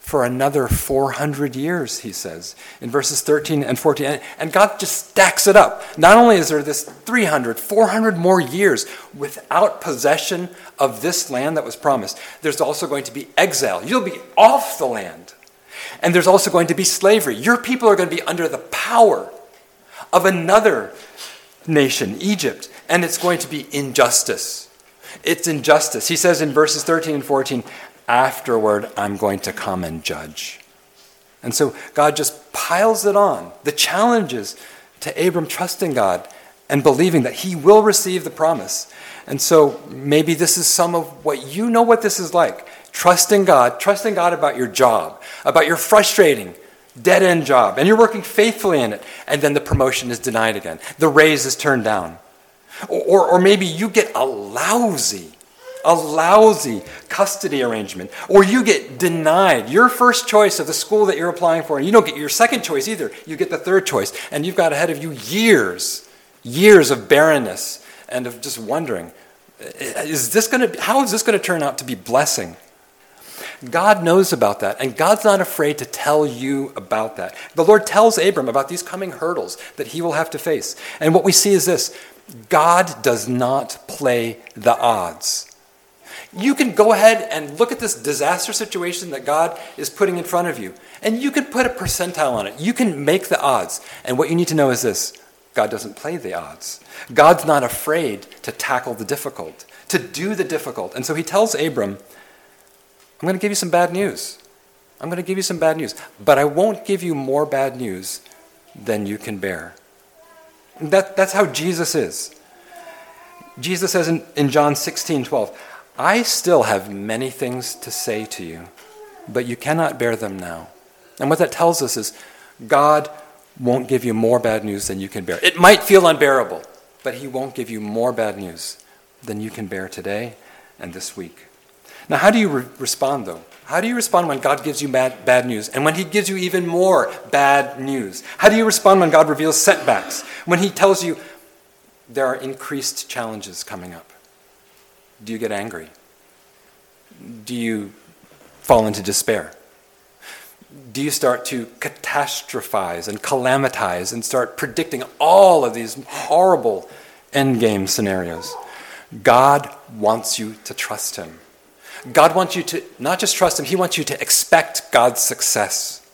for 0.06 0.24
another 0.24 0.68
400 0.68 1.56
years, 1.56 2.02
he 2.02 2.12
says 2.12 2.56
in 2.80 2.92
verses 2.92 3.22
13 3.22 3.64
and 3.64 3.80
14. 3.80 4.20
And 4.38 4.54
God 4.54 4.80
just 4.80 5.10
stacks 5.10 5.48
it 5.48 5.56
up. 5.56 5.84
Not 5.98 6.16
only 6.16 6.36
is 6.36 6.50
there 6.50 6.62
this 6.62 6.84
300, 6.84 7.60
400 7.60 8.16
more 8.16 8.40
years 8.40 8.86
without 9.16 9.82
possession 9.82 10.50
of 10.78 11.02
this 11.02 11.32
land 11.32 11.58
that 11.58 11.66
was 11.66 11.76
promised, 11.76 12.20
there's 12.44 12.62
also 12.62 12.86
going 12.86 13.04
to 13.06 13.12
be 13.12 13.30
exile. 13.36 13.84
You'll 13.84 14.02
be 14.02 14.20
off 14.38 14.78
the 14.78 14.86
land. 14.86 15.34
And 16.02 16.14
there's 16.14 16.28
also 16.28 16.52
going 16.52 16.68
to 16.68 16.76
be 16.76 16.84
slavery. 16.84 17.36
Your 17.36 17.58
people 17.58 17.88
are 17.90 17.96
going 17.96 18.10
to 18.10 18.16
be 18.16 18.22
under 18.24 18.48
the 18.48 18.58
power 18.58 19.32
of 20.12 20.26
another 20.26 20.92
nation, 21.68 22.18
Egypt, 22.20 22.70
and 22.88 23.04
it's 23.04 23.18
going 23.18 23.40
to 23.40 23.50
be 23.50 23.68
injustice. 23.76 24.70
It's 25.24 25.48
injustice. 25.48 26.08
He 26.08 26.16
says 26.16 26.42
in 26.42 26.52
verses 26.52 26.84
13 26.84 27.16
and 27.16 27.24
14, 27.24 27.64
afterward 28.08 28.92
I'm 28.98 29.18
going 29.18 29.40
to 29.40 29.54
come 29.54 29.84
and 29.84 30.04
judge. 30.04 30.60
And 31.42 31.54
so 31.54 31.76
God 31.94 32.16
just 32.16 32.52
piles 32.54 33.06
it 33.06 33.16
on. 33.16 33.52
The 33.64 33.72
challenges 33.72 34.56
to 35.02 35.28
Abram 35.28 35.48
trusting 35.48 35.94
God 35.94 36.28
and 36.70 36.82
believing 36.82 37.24
that 37.24 37.34
he 37.34 37.56
will 37.56 37.84
receive 37.84 38.24
the 38.24 38.30
promise. 38.30 38.92
And 39.28 39.42
so 39.42 39.82
maybe 39.90 40.34
this 40.34 40.58
is 40.58 40.68
some 40.68 40.96
of 40.96 41.24
what 41.24 41.56
you 41.56 41.70
know 41.70 41.84
what 41.84 42.02
this 42.02 42.20
is 42.20 42.34
like. 42.34 42.68
Trusting 42.96 43.44
God, 43.44 43.82
trusting 43.82 44.14
God 44.14 44.32
about 44.32 44.56
your 44.56 44.68
job, 44.68 45.22
about 45.44 45.68
your 45.68 45.76
frustrating, 45.76 46.56
dead 47.00 47.24
end 47.24 47.46
job, 47.46 47.78
and 47.78 47.90
you're 47.90 47.98
working 47.98 48.22
faithfully 48.22 48.82
in 48.82 48.94
it, 48.94 49.04
and 49.28 49.42
then 49.42 49.54
the 49.54 49.60
promotion 49.60 50.12
is 50.12 50.18
denied 50.18 50.56
again. 50.56 50.80
The 50.98 51.10
raise 51.10 51.46
is 51.46 51.58
turned 51.58 51.84
down. 51.84 52.18
Or, 52.88 53.32
or, 53.32 53.42
maybe 53.42 53.66
you 53.66 53.90
get 53.90 54.16
a 54.16 54.24
lousy, 54.26 55.34
a 55.84 55.94
lousy 55.94 56.84
custody 57.10 57.64
arrangement, 57.64 58.12
or 58.30 58.46
you 58.46 58.64
get 58.64 58.98
denied 58.98 59.70
your 59.70 59.90
first 59.90 60.26
choice 60.26 60.62
of 60.62 60.68
the 60.68 60.74
school 60.74 61.06
that 61.08 61.18
you're 61.18 61.28
applying 61.28 61.64
for, 61.64 61.76
and 61.76 61.86
you 61.86 61.92
don't 61.92 62.06
get 62.06 62.16
your 62.16 62.30
second 62.30 62.64
choice 62.64 62.88
either. 62.88 63.12
You 63.26 63.36
get 63.36 63.50
the 63.50 63.58
third 63.58 63.86
choice, 63.86 64.14
and 64.32 64.46
you've 64.46 64.56
got 64.56 64.72
ahead 64.72 64.90
of 64.90 65.04
you 65.04 65.12
years, 65.12 66.08
years 66.44 66.92
of 66.92 67.10
barrenness 67.10 67.86
and 68.08 68.26
of 68.26 68.40
just 68.40 68.58
wondering, 68.58 69.12
is 69.60 70.32
this 70.32 70.48
going 70.48 70.72
to? 70.72 70.82
How 70.82 71.04
is 71.04 71.12
this 71.12 71.24
going 71.24 71.38
to 71.38 71.44
turn 71.44 71.62
out 71.62 71.78
to 71.80 71.84
be 71.84 71.96
blessing? 71.96 72.56
God 73.70 74.04
knows 74.04 74.34
about 74.34 74.60
that, 74.60 74.78
and 74.80 74.96
God's 74.96 75.24
not 75.24 75.42
afraid 75.42 75.78
to 75.78 75.86
tell 75.86 76.26
you 76.26 76.74
about 76.76 77.18
that. 77.18 77.36
The 77.56 77.64
Lord 77.64 77.88
tells 77.88 78.18
Abram 78.18 78.50
about 78.50 78.70
these 78.70 78.84
coming 78.84 79.12
hurdles 79.12 79.58
that 79.78 79.88
he 79.88 80.02
will 80.02 80.14
have 80.14 80.30
to 80.32 80.40
face. 80.40 80.76
And 81.00 81.14
what 81.14 81.24
we 81.24 81.32
see 81.32 81.52
is 81.52 81.66
this 81.66 81.98
God 82.50 83.02
does 83.02 83.28
not 83.28 83.78
play 83.88 84.40
the 84.56 84.78
odds. 84.78 85.52
You 86.38 86.54
can 86.54 86.76
go 86.76 86.92
ahead 86.92 87.28
and 87.32 87.58
look 87.60 87.72
at 87.72 87.80
this 87.80 87.96
disaster 87.96 88.52
situation 88.52 89.12
that 89.12 89.26
God 89.26 89.58
is 89.78 89.90
putting 89.90 90.18
in 90.18 90.26
front 90.26 90.48
of 90.48 90.60
you, 90.60 90.74
and 91.02 91.22
you 91.22 91.32
can 91.32 91.46
put 91.46 91.66
a 91.66 91.70
percentile 91.70 92.34
on 92.34 92.48
it. 92.48 92.60
You 92.60 92.74
can 92.74 93.06
make 93.06 93.30
the 93.30 93.42
odds. 93.42 93.80
And 94.04 94.18
what 94.18 94.30
you 94.30 94.36
need 94.36 94.50
to 94.50 94.56
know 94.56 94.70
is 94.70 94.82
this 94.82 95.14
God 95.54 95.72
doesn't 95.72 95.96
play 95.96 96.18
the 96.18 96.34
odds. 96.34 96.82
God's 97.14 97.46
not 97.46 97.64
afraid 97.64 98.24
to 98.44 98.52
tackle 98.52 98.94
the 98.94 99.06
difficult, 99.06 99.66
to 99.88 99.98
do 99.98 100.36
the 100.36 100.44
difficult. 100.44 100.94
And 100.94 101.06
so 101.06 101.16
he 101.16 101.24
tells 101.24 101.56
Abram, 101.56 101.98
I'm 103.22 103.28
going 103.28 103.36
to 103.36 103.42
give 103.42 103.52
you 103.52 103.56
some 103.56 103.70
bad 103.70 103.94
news. 103.94 104.40
I'm 105.00 105.10
going 105.10 105.22
to 105.22 105.28
give 105.28 105.38
you 105.38 105.44
some 105.44 105.60
bad 105.60 105.78
news, 105.78 105.96
but 106.24 106.38
I 106.38 106.46
won't 106.46 106.86
give 106.86 107.04
you 107.04 107.16
more 107.16 107.46
bad 107.46 107.78
news 107.78 108.22
than 108.76 109.06
you 109.06 109.18
can 109.18 109.38
bear. 109.38 109.74
That, 110.80 111.16
that's 111.16 111.34
how 111.34 111.46
Jesus 111.46 111.96
is. 111.96 112.36
Jesus 113.60 113.92
says 113.92 114.08
in, 114.08 114.24
in 114.36 114.50
John 114.50 114.76
16 114.76 115.24
12, 115.26 115.62
I 115.98 116.24
still 116.24 116.64
have 116.64 116.94
many 116.94 117.30
things 117.30 117.76
to 117.76 117.92
say 117.92 118.26
to 118.26 118.44
you, 118.44 118.68
but 119.28 119.46
you 119.46 119.56
cannot 119.56 119.98
bear 119.98 120.16
them 120.16 120.38
now. 120.38 120.68
And 121.20 121.30
what 121.30 121.40
that 121.40 121.54
tells 121.54 121.82
us 121.82 121.96
is 121.96 122.18
God 122.68 123.10
won't 123.58 123.88
give 123.88 124.04
you 124.04 124.14
more 124.14 124.40
bad 124.40 124.66
news 124.66 124.88
than 124.88 125.00
you 125.00 125.08
can 125.08 125.24
bear. 125.24 125.40
It 125.42 125.58
might 125.58 125.84
feel 125.84 126.08
unbearable, 126.08 126.64
but 127.04 127.16
He 127.16 127.28
won't 127.28 127.56
give 127.56 127.70
you 127.70 127.80
more 127.80 128.12
bad 128.12 128.38
news 128.38 128.84
than 129.24 129.40
you 129.40 129.50
can 129.50 129.68
bear 129.68 129.88
today 129.88 130.36
and 130.78 130.94
this 130.94 131.16
week. 131.16 131.48
Now, 132.10 132.18
how 132.18 132.32
do 132.32 132.40
you 132.40 132.50
re- 132.50 132.66
respond, 132.78 133.26
though? 133.26 133.42
How 133.66 133.82
do 133.82 133.88
you 133.88 133.96
respond 133.96 134.28
when 134.28 134.40
God 134.40 134.64
gives 134.64 134.82
you 134.82 134.88
bad, 134.88 135.26
bad 135.26 135.48
news 135.48 135.70
and 135.70 135.84
when 135.84 135.96
He 135.96 136.04
gives 136.04 136.30
you 136.30 136.38
even 136.38 136.68
more 136.68 137.12
bad 137.32 137.80
news? 137.80 138.24
How 138.38 138.50
do 138.50 138.56
you 138.56 138.66
respond 138.66 139.00
when 139.00 139.10
God 139.10 139.28
reveals 139.28 139.60
setbacks? 139.60 140.22
When 140.46 140.60
He 140.60 140.70
tells 140.70 141.04
you 141.04 141.18
there 142.08 142.28
are 142.28 142.36
increased 142.36 143.10
challenges 143.10 143.64
coming 143.64 143.94
up? 143.94 144.12
Do 145.24 145.34
you 145.34 145.40
get 145.40 145.52
angry? 145.52 145.90
Do 147.46 147.56
you 147.56 147.94
fall 148.62 148.86
into 148.86 149.02
despair? 149.02 149.52
Do 150.92 151.02
you 151.02 151.10
start 151.10 151.46
to 151.46 151.66
catastrophize 151.80 153.08
and 153.08 153.22
calamitize 153.22 154.14
and 154.14 154.24
start 154.24 154.58
predicting 154.58 155.04
all 155.20 155.66
of 155.66 155.74
these 155.74 155.98
horrible 156.08 156.90
endgame 157.34 157.88
scenarios? 157.88 158.54
God 159.24 159.74
wants 159.96 160.38
you 160.38 160.56
to 160.66 160.74
trust 160.74 161.16
Him. 161.16 161.40
God 162.12 162.36
wants 162.36 162.56
you 162.56 162.64
to 162.64 162.84
not 163.00 163.20
just 163.20 163.36
trust 163.36 163.60
Him, 163.60 163.66
He 163.66 163.76
wants 163.76 163.98
you 163.98 164.04
to 164.04 164.22
expect 164.22 164.92
God's 164.92 165.22
success. 165.22 166.08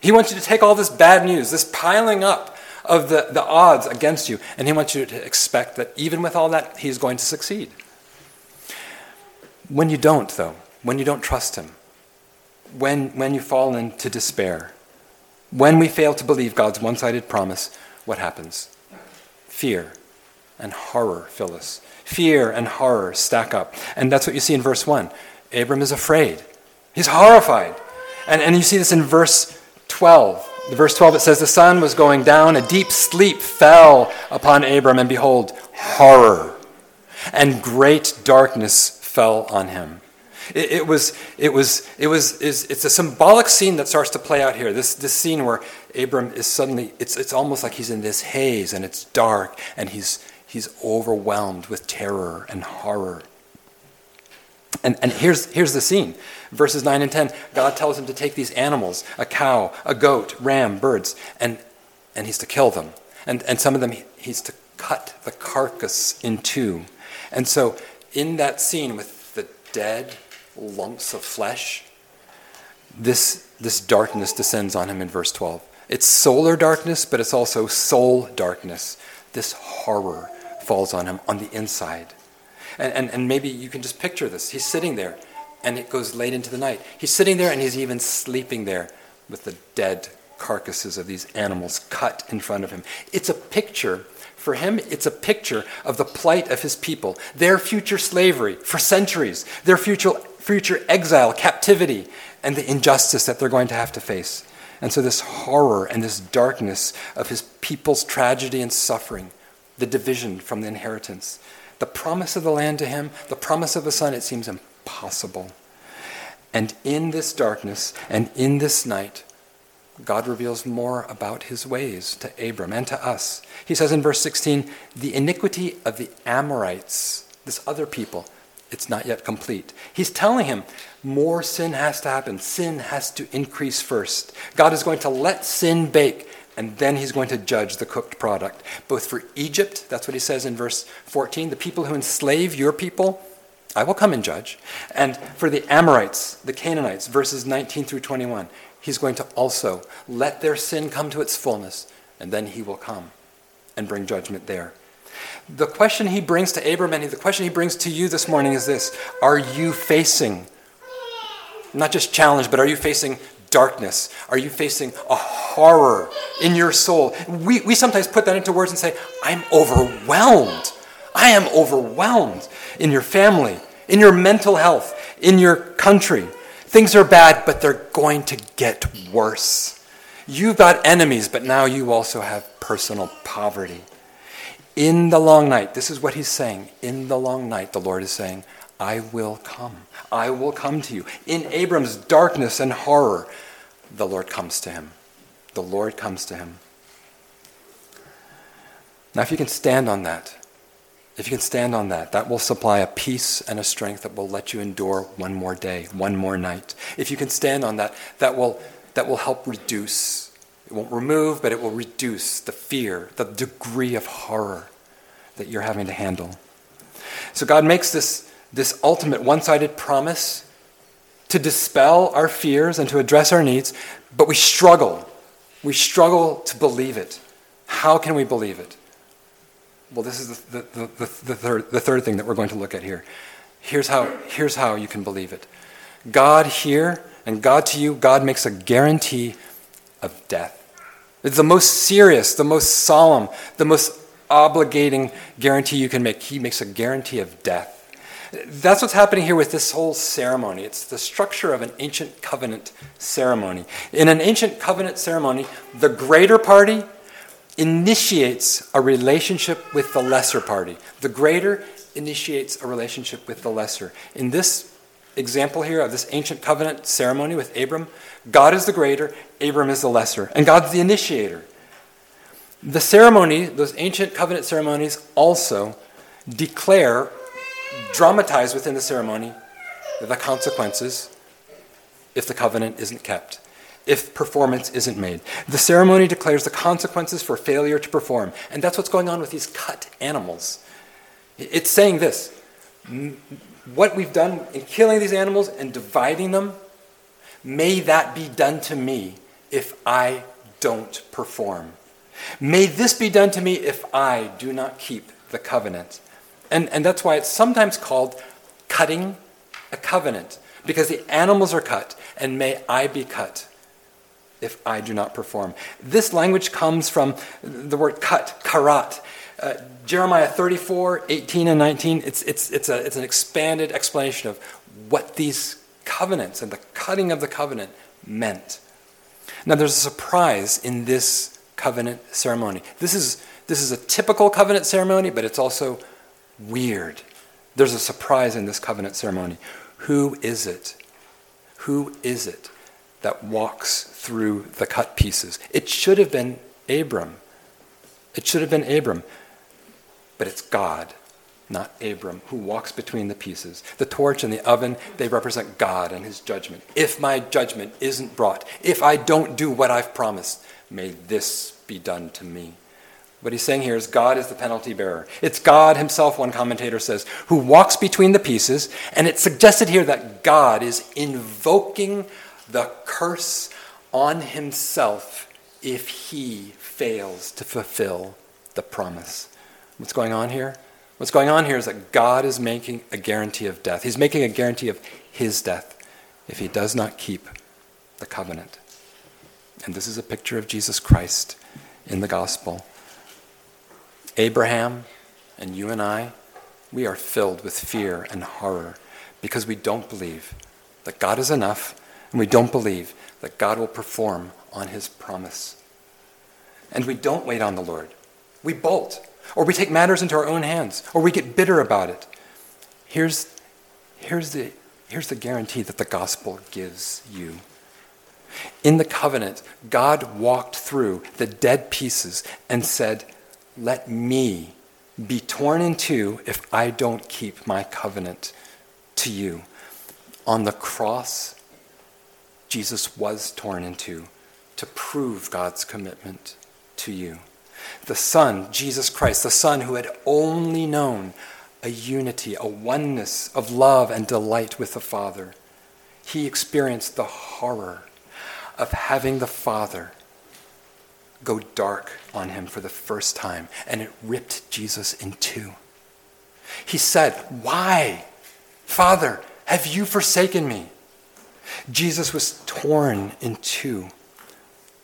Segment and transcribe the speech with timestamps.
[0.00, 3.42] He wants you to take all this bad news, this piling up of the, the
[3.42, 6.98] odds against you, and He wants you to expect that even with all that, He's
[6.98, 7.70] going to succeed.
[9.68, 11.70] When you don't, though, when you don't trust Him,
[12.76, 14.72] when, when you fall into despair,
[15.50, 18.74] when we fail to believe God's one sided promise, what happens?
[19.46, 19.92] Fear
[20.62, 23.74] and horror fill us fear and horror stack up.
[23.96, 25.10] And that's what you see in verse 1.
[25.52, 26.42] Abram is afraid,
[26.94, 27.74] he's horrified.
[28.26, 30.48] And, and you see this in verse 12.
[30.70, 34.64] The verse 12 it says, The sun was going down, a deep sleep fell upon
[34.64, 36.54] Abram, and behold, horror
[37.32, 40.00] and great darkness fell on him.
[40.54, 44.42] It, it, was, it was, it was, it's a symbolic scene that starts to play
[44.42, 44.72] out here.
[44.72, 45.60] This, this scene where
[45.96, 49.88] Abram is suddenly, it's, it's almost like he's in this haze and it's dark and
[49.88, 53.22] he's, He's overwhelmed with terror and horror.
[54.82, 56.14] And, and here's, here's the scene.
[56.50, 60.38] Verses 9 and 10, God tells him to take these animals a cow, a goat,
[60.38, 61.56] ram, birds, and,
[62.14, 62.90] and he's to kill them.
[63.24, 66.84] And, and some of them, he's to cut the carcass in two.
[67.30, 67.78] And so,
[68.12, 70.16] in that scene with the dead
[70.54, 71.84] lumps of flesh,
[72.94, 75.66] this, this darkness descends on him in verse 12.
[75.88, 78.98] It's solar darkness, but it's also soul darkness.
[79.32, 80.28] This horror
[80.62, 82.14] falls on him on the inside.
[82.78, 84.50] And, and, and maybe you can just picture this.
[84.50, 85.18] He's sitting there,
[85.62, 86.80] and it goes late into the night.
[86.98, 88.88] He's sitting there, and he's even sleeping there
[89.28, 92.82] with the dead carcasses of these animals cut in front of him.
[93.12, 93.98] It's a picture,
[94.34, 98.78] for him, it's a picture of the plight of his people, their future slavery for
[98.78, 102.08] centuries, their future, future exile, captivity,
[102.42, 104.44] and the injustice that they're going to have to face.
[104.80, 109.30] And so, this horror and this darkness of his people's tragedy and suffering,
[109.78, 111.38] the division from the inheritance,
[111.78, 115.50] the promise of the land to him, the promise of a son, it seems impossible.
[116.54, 119.24] And in this darkness and in this night,
[120.04, 123.42] God reveals more about his ways to Abram and to us.
[123.64, 128.26] He says in verse 16, the iniquity of the Amorites, this other people,
[128.70, 129.72] it's not yet complete.
[129.92, 130.64] He's telling him
[131.02, 132.38] more sin has to happen.
[132.38, 134.32] Sin has to increase first.
[134.56, 138.18] God is going to let sin bake and then he's going to judge the cooked
[138.18, 138.62] product.
[138.88, 142.72] Both for Egypt, that's what he says in verse 14, the people who enslave your
[142.72, 143.20] people,
[143.74, 144.58] I will come and judge.
[144.94, 148.48] And for the Amorites, the Canaanites, verses 19 through 21,
[148.80, 152.76] he's going to also let their sin come to its fullness, and then he will
[152.76, 153.12] come
[153.76, 154.74] and bring judgment there.
[155.48, 158.52] The question he brings to Abram and the question he brings to you this morning
[158.52, 160.46] is this Are you facing,
[161.72, 163.18] not just challenge, but are you facing
[163.52, 164.12] darkness?
[164.28, 166.10] Are you facing a horror
[166.42, 167.14] in your soul?
[167.28, 170.72] We, we sometimes put that into words and say, I'm overwhelmed.
[171.14, 172.48] I am overwhelmed
[172.80, 176.26] in your family, in your mental health, in your country.
[176.64, 179.78] Things are bad, but they're going to get worse.
[180.26, 183.82] You've got enemies, but now you also have personal poverty.
[184.74, 186.70] In the long night, this is what he's saying.
[186.80, 188.44] In the long night, the Lord is saying,
[188.82, 189.86] I will come.
[190.10, 191.06] I will come to you.
[191.24, 193.28] In Abram's darkness and horror,
[193.94, 194.90] the Lord comes to him.
[195.54, 196.58] The Lord comes to him.
[199.14, 200.34] Now, if you can stand on that,
[201.16, 204.16] if you can stand on that, that will supply a peace and a strength that
[204.16, 206.74] will let you endure one more day, one more night.
[206.96, 208.60] If you can stand on that, that will,
[208.94, 210.32] that will help reduce,
[210.66, 214.66] it won't remove, but it will reduce the fear, the degree of horror
[215.36, 216.36] that you're having to handle.
[217.32, 220.48] So God makes this this ultimate one sided promise
[221.28, 223.72] to dispel our fears and to address our needs,
[224.16, 225.08] but we struggle.
[225.62, 227.20] We struggle to believe it.
[227.66, 228.76] How can we believe it?
[229.94, 232.54] Well, this is the, the, the, the, third, the third thing that we're going to
[232.54, 233.04] look at here.
[233.60, 235.46] Here's how, here's how you can believe it
[236.10, 239.36] God here and God to you, God makes a guarantee
[240.02, 240.58] of death.
[241.22, 246.20] It's the most serious, the most solemn, the most obligating guarantee you can make.
[246.22, 247.78] He makes a guarantee of death.
[248.32, 250.64] That's what's happening here with this whole ceremony.
[250.64, 253.66] It's the structure of an ancient covenant ceremony.
[253.92, 256.82] In an ancient covenant ceremony, the greater party
[257.58, 260.78] initiates a relationship with the lesser party.
[261.02, 261.62] The greater
[261.94, 263.92] initiates a relationship with the lesser.
[264.14, 264.74] In this
[265.16, 267.88] example here of this ancient covenant ceremony with Abram,
[268.30, 271.44] God is the greater, Abram is the lesser, and God's the initiator.
[272.62, 275.76] The ceremony, those ancient covenant ceremonies, also
[276.26, 277.10] declare
[277.92, 279.32] dramatize within the ceremony
[280.00, 281.14] the consequences
[282.14, 283.40] if the covenant isn't kept,
[283.86, 285.20] if performance isn't made.
[285.48, 288.32] The ceremony declares the consequences for failure to perform.
[288.50, 290.64] And that's what's going on with these cut animals.
[291.38, 292.38] It's saying this
[293.74, 296.52] what we've done in killing these animals and dividing them,
[297.44, 299.14] may that be done to me
[299.50, 300.24] if I
[300.60, 301.72] don't perform.
[302.40, 306.00] May this be done to me if I do not keep the covenant.
[306.52, 308.20] And, and that's why it's sometimes called
[308.68, 309.16] cutting
[309.72, 313.48] a covenant, because the animals are cut, and may I be cut
[314.42, 315.54] if I do not perform.
[315.82, 319.00] This language comes from the word cut, karat.
[319.40, 319.54] Uh,
[319.86, 324.38] Jeremiah 34, 18, and 19, it's, it's, it's, a, it's an expanded explanation of
[324.88, 327.70] what these covenants and the cutting of the covenant
[328.06, 328.60] meant.
[329.46, 332.62] Now, there's a surprise in this covenant ceremony.
[332.78, 335.78] This is, this is a typical covenant ceremony, but it's also
[336.38, 337.02] weird.
[337.54, 339.36] There's a surprise in this covenant ceremony.
[339.78, 340.76] Who is it?
[341.58, 342.50] Who is it
[343.02, 345.38] that walks through the cut pieces?
[345.50, 347.16] It should have been Abram.
[348.14, 349.02] It should have been Abram.
[350.18, 350.94] But it's God.
[351.52, 353.62] not Abram, who walks between the pieces.
[353.78, 356.62] The torch and the oven, they represent God and his judgment.
[356.74, 361.78] If my judgment isn't brought, if I don't do what I've promised, may this be
[361.78, 362.54] done to me.
[363.22, 365.06] What he's saying here is God is the penalty bearer.
[365.22, 369.84] It's God himself, one commentator says, who walks between the pieces, and it's suggested here
[369.84, 372.04] that God is invoking
[372.50, 373.48] the curse
[373.92, 378.16] on himself if he fails to fulfill
[378.54, 379.28] the promise.
[379.78, 380.56] What's going on here?
[380.98, 383.84] What's going on here is that God is making a guarantee of death.
[383.84, 385.78] He's making a guarantee of his death
[386.28, 387.28] if he does not keep
[387.98, 388.58] the covenant.
[389.64, 391.36] And this is a picture of Jesus Christ
[391.86, 392.64] in the gospel.
[394.16, 394.84] Abraham
[395.38, 396.12] and you and I,
[396.72, 398.76] we are filled with fear and horror
[399.20, 400.34] because we don't believe
[400.84, 401.78] that God is enough
[402.10, 405.62] and we don't believe that God will perform on his promise.
[406.70, 407.90] And we don't wait on the Lord.
[408.42, 411.90] We bolt or we take matters into our own hands, or we get bitter about
[411.90, 412.06] it.
[412.86, 413.34] Here's,
[413.96, 414.52] here's, the,
[414.88, 417.38] here's the guarantee that the gospel gives you.
[418.64, 423.04] In the covenant, God walked through the dead pieces and said,
[423.56, 424.54] Let me
[425.06, 428.32] be torn in two if I don't keep my covenant
[428.96, 429.42] to you.
[430.26, 431.34] On the cross,
[432.48, 434.04] Jesus was torn in two
[434.56, 436.36] to prove God's commitment
[436.76, 437.18] to you
[437.86, 441.14] the Son, Jesus Christ, the Son who had only known
[441.62, 445.34] a unity, a oneness of love and delight with the Father,
[446.04, 447.84] he experienced the horror
[448.58, 449.92] of having the Father
[451.24, 455.52] go dark on him for the first time, and it ripped Jesus in two.
[456.64, 457.12] He said,
[457.42, 458.04] Why,
[458.64, 460.68] Father, have you forsaken me?
[461.70, 463.88] Jesus was torn in two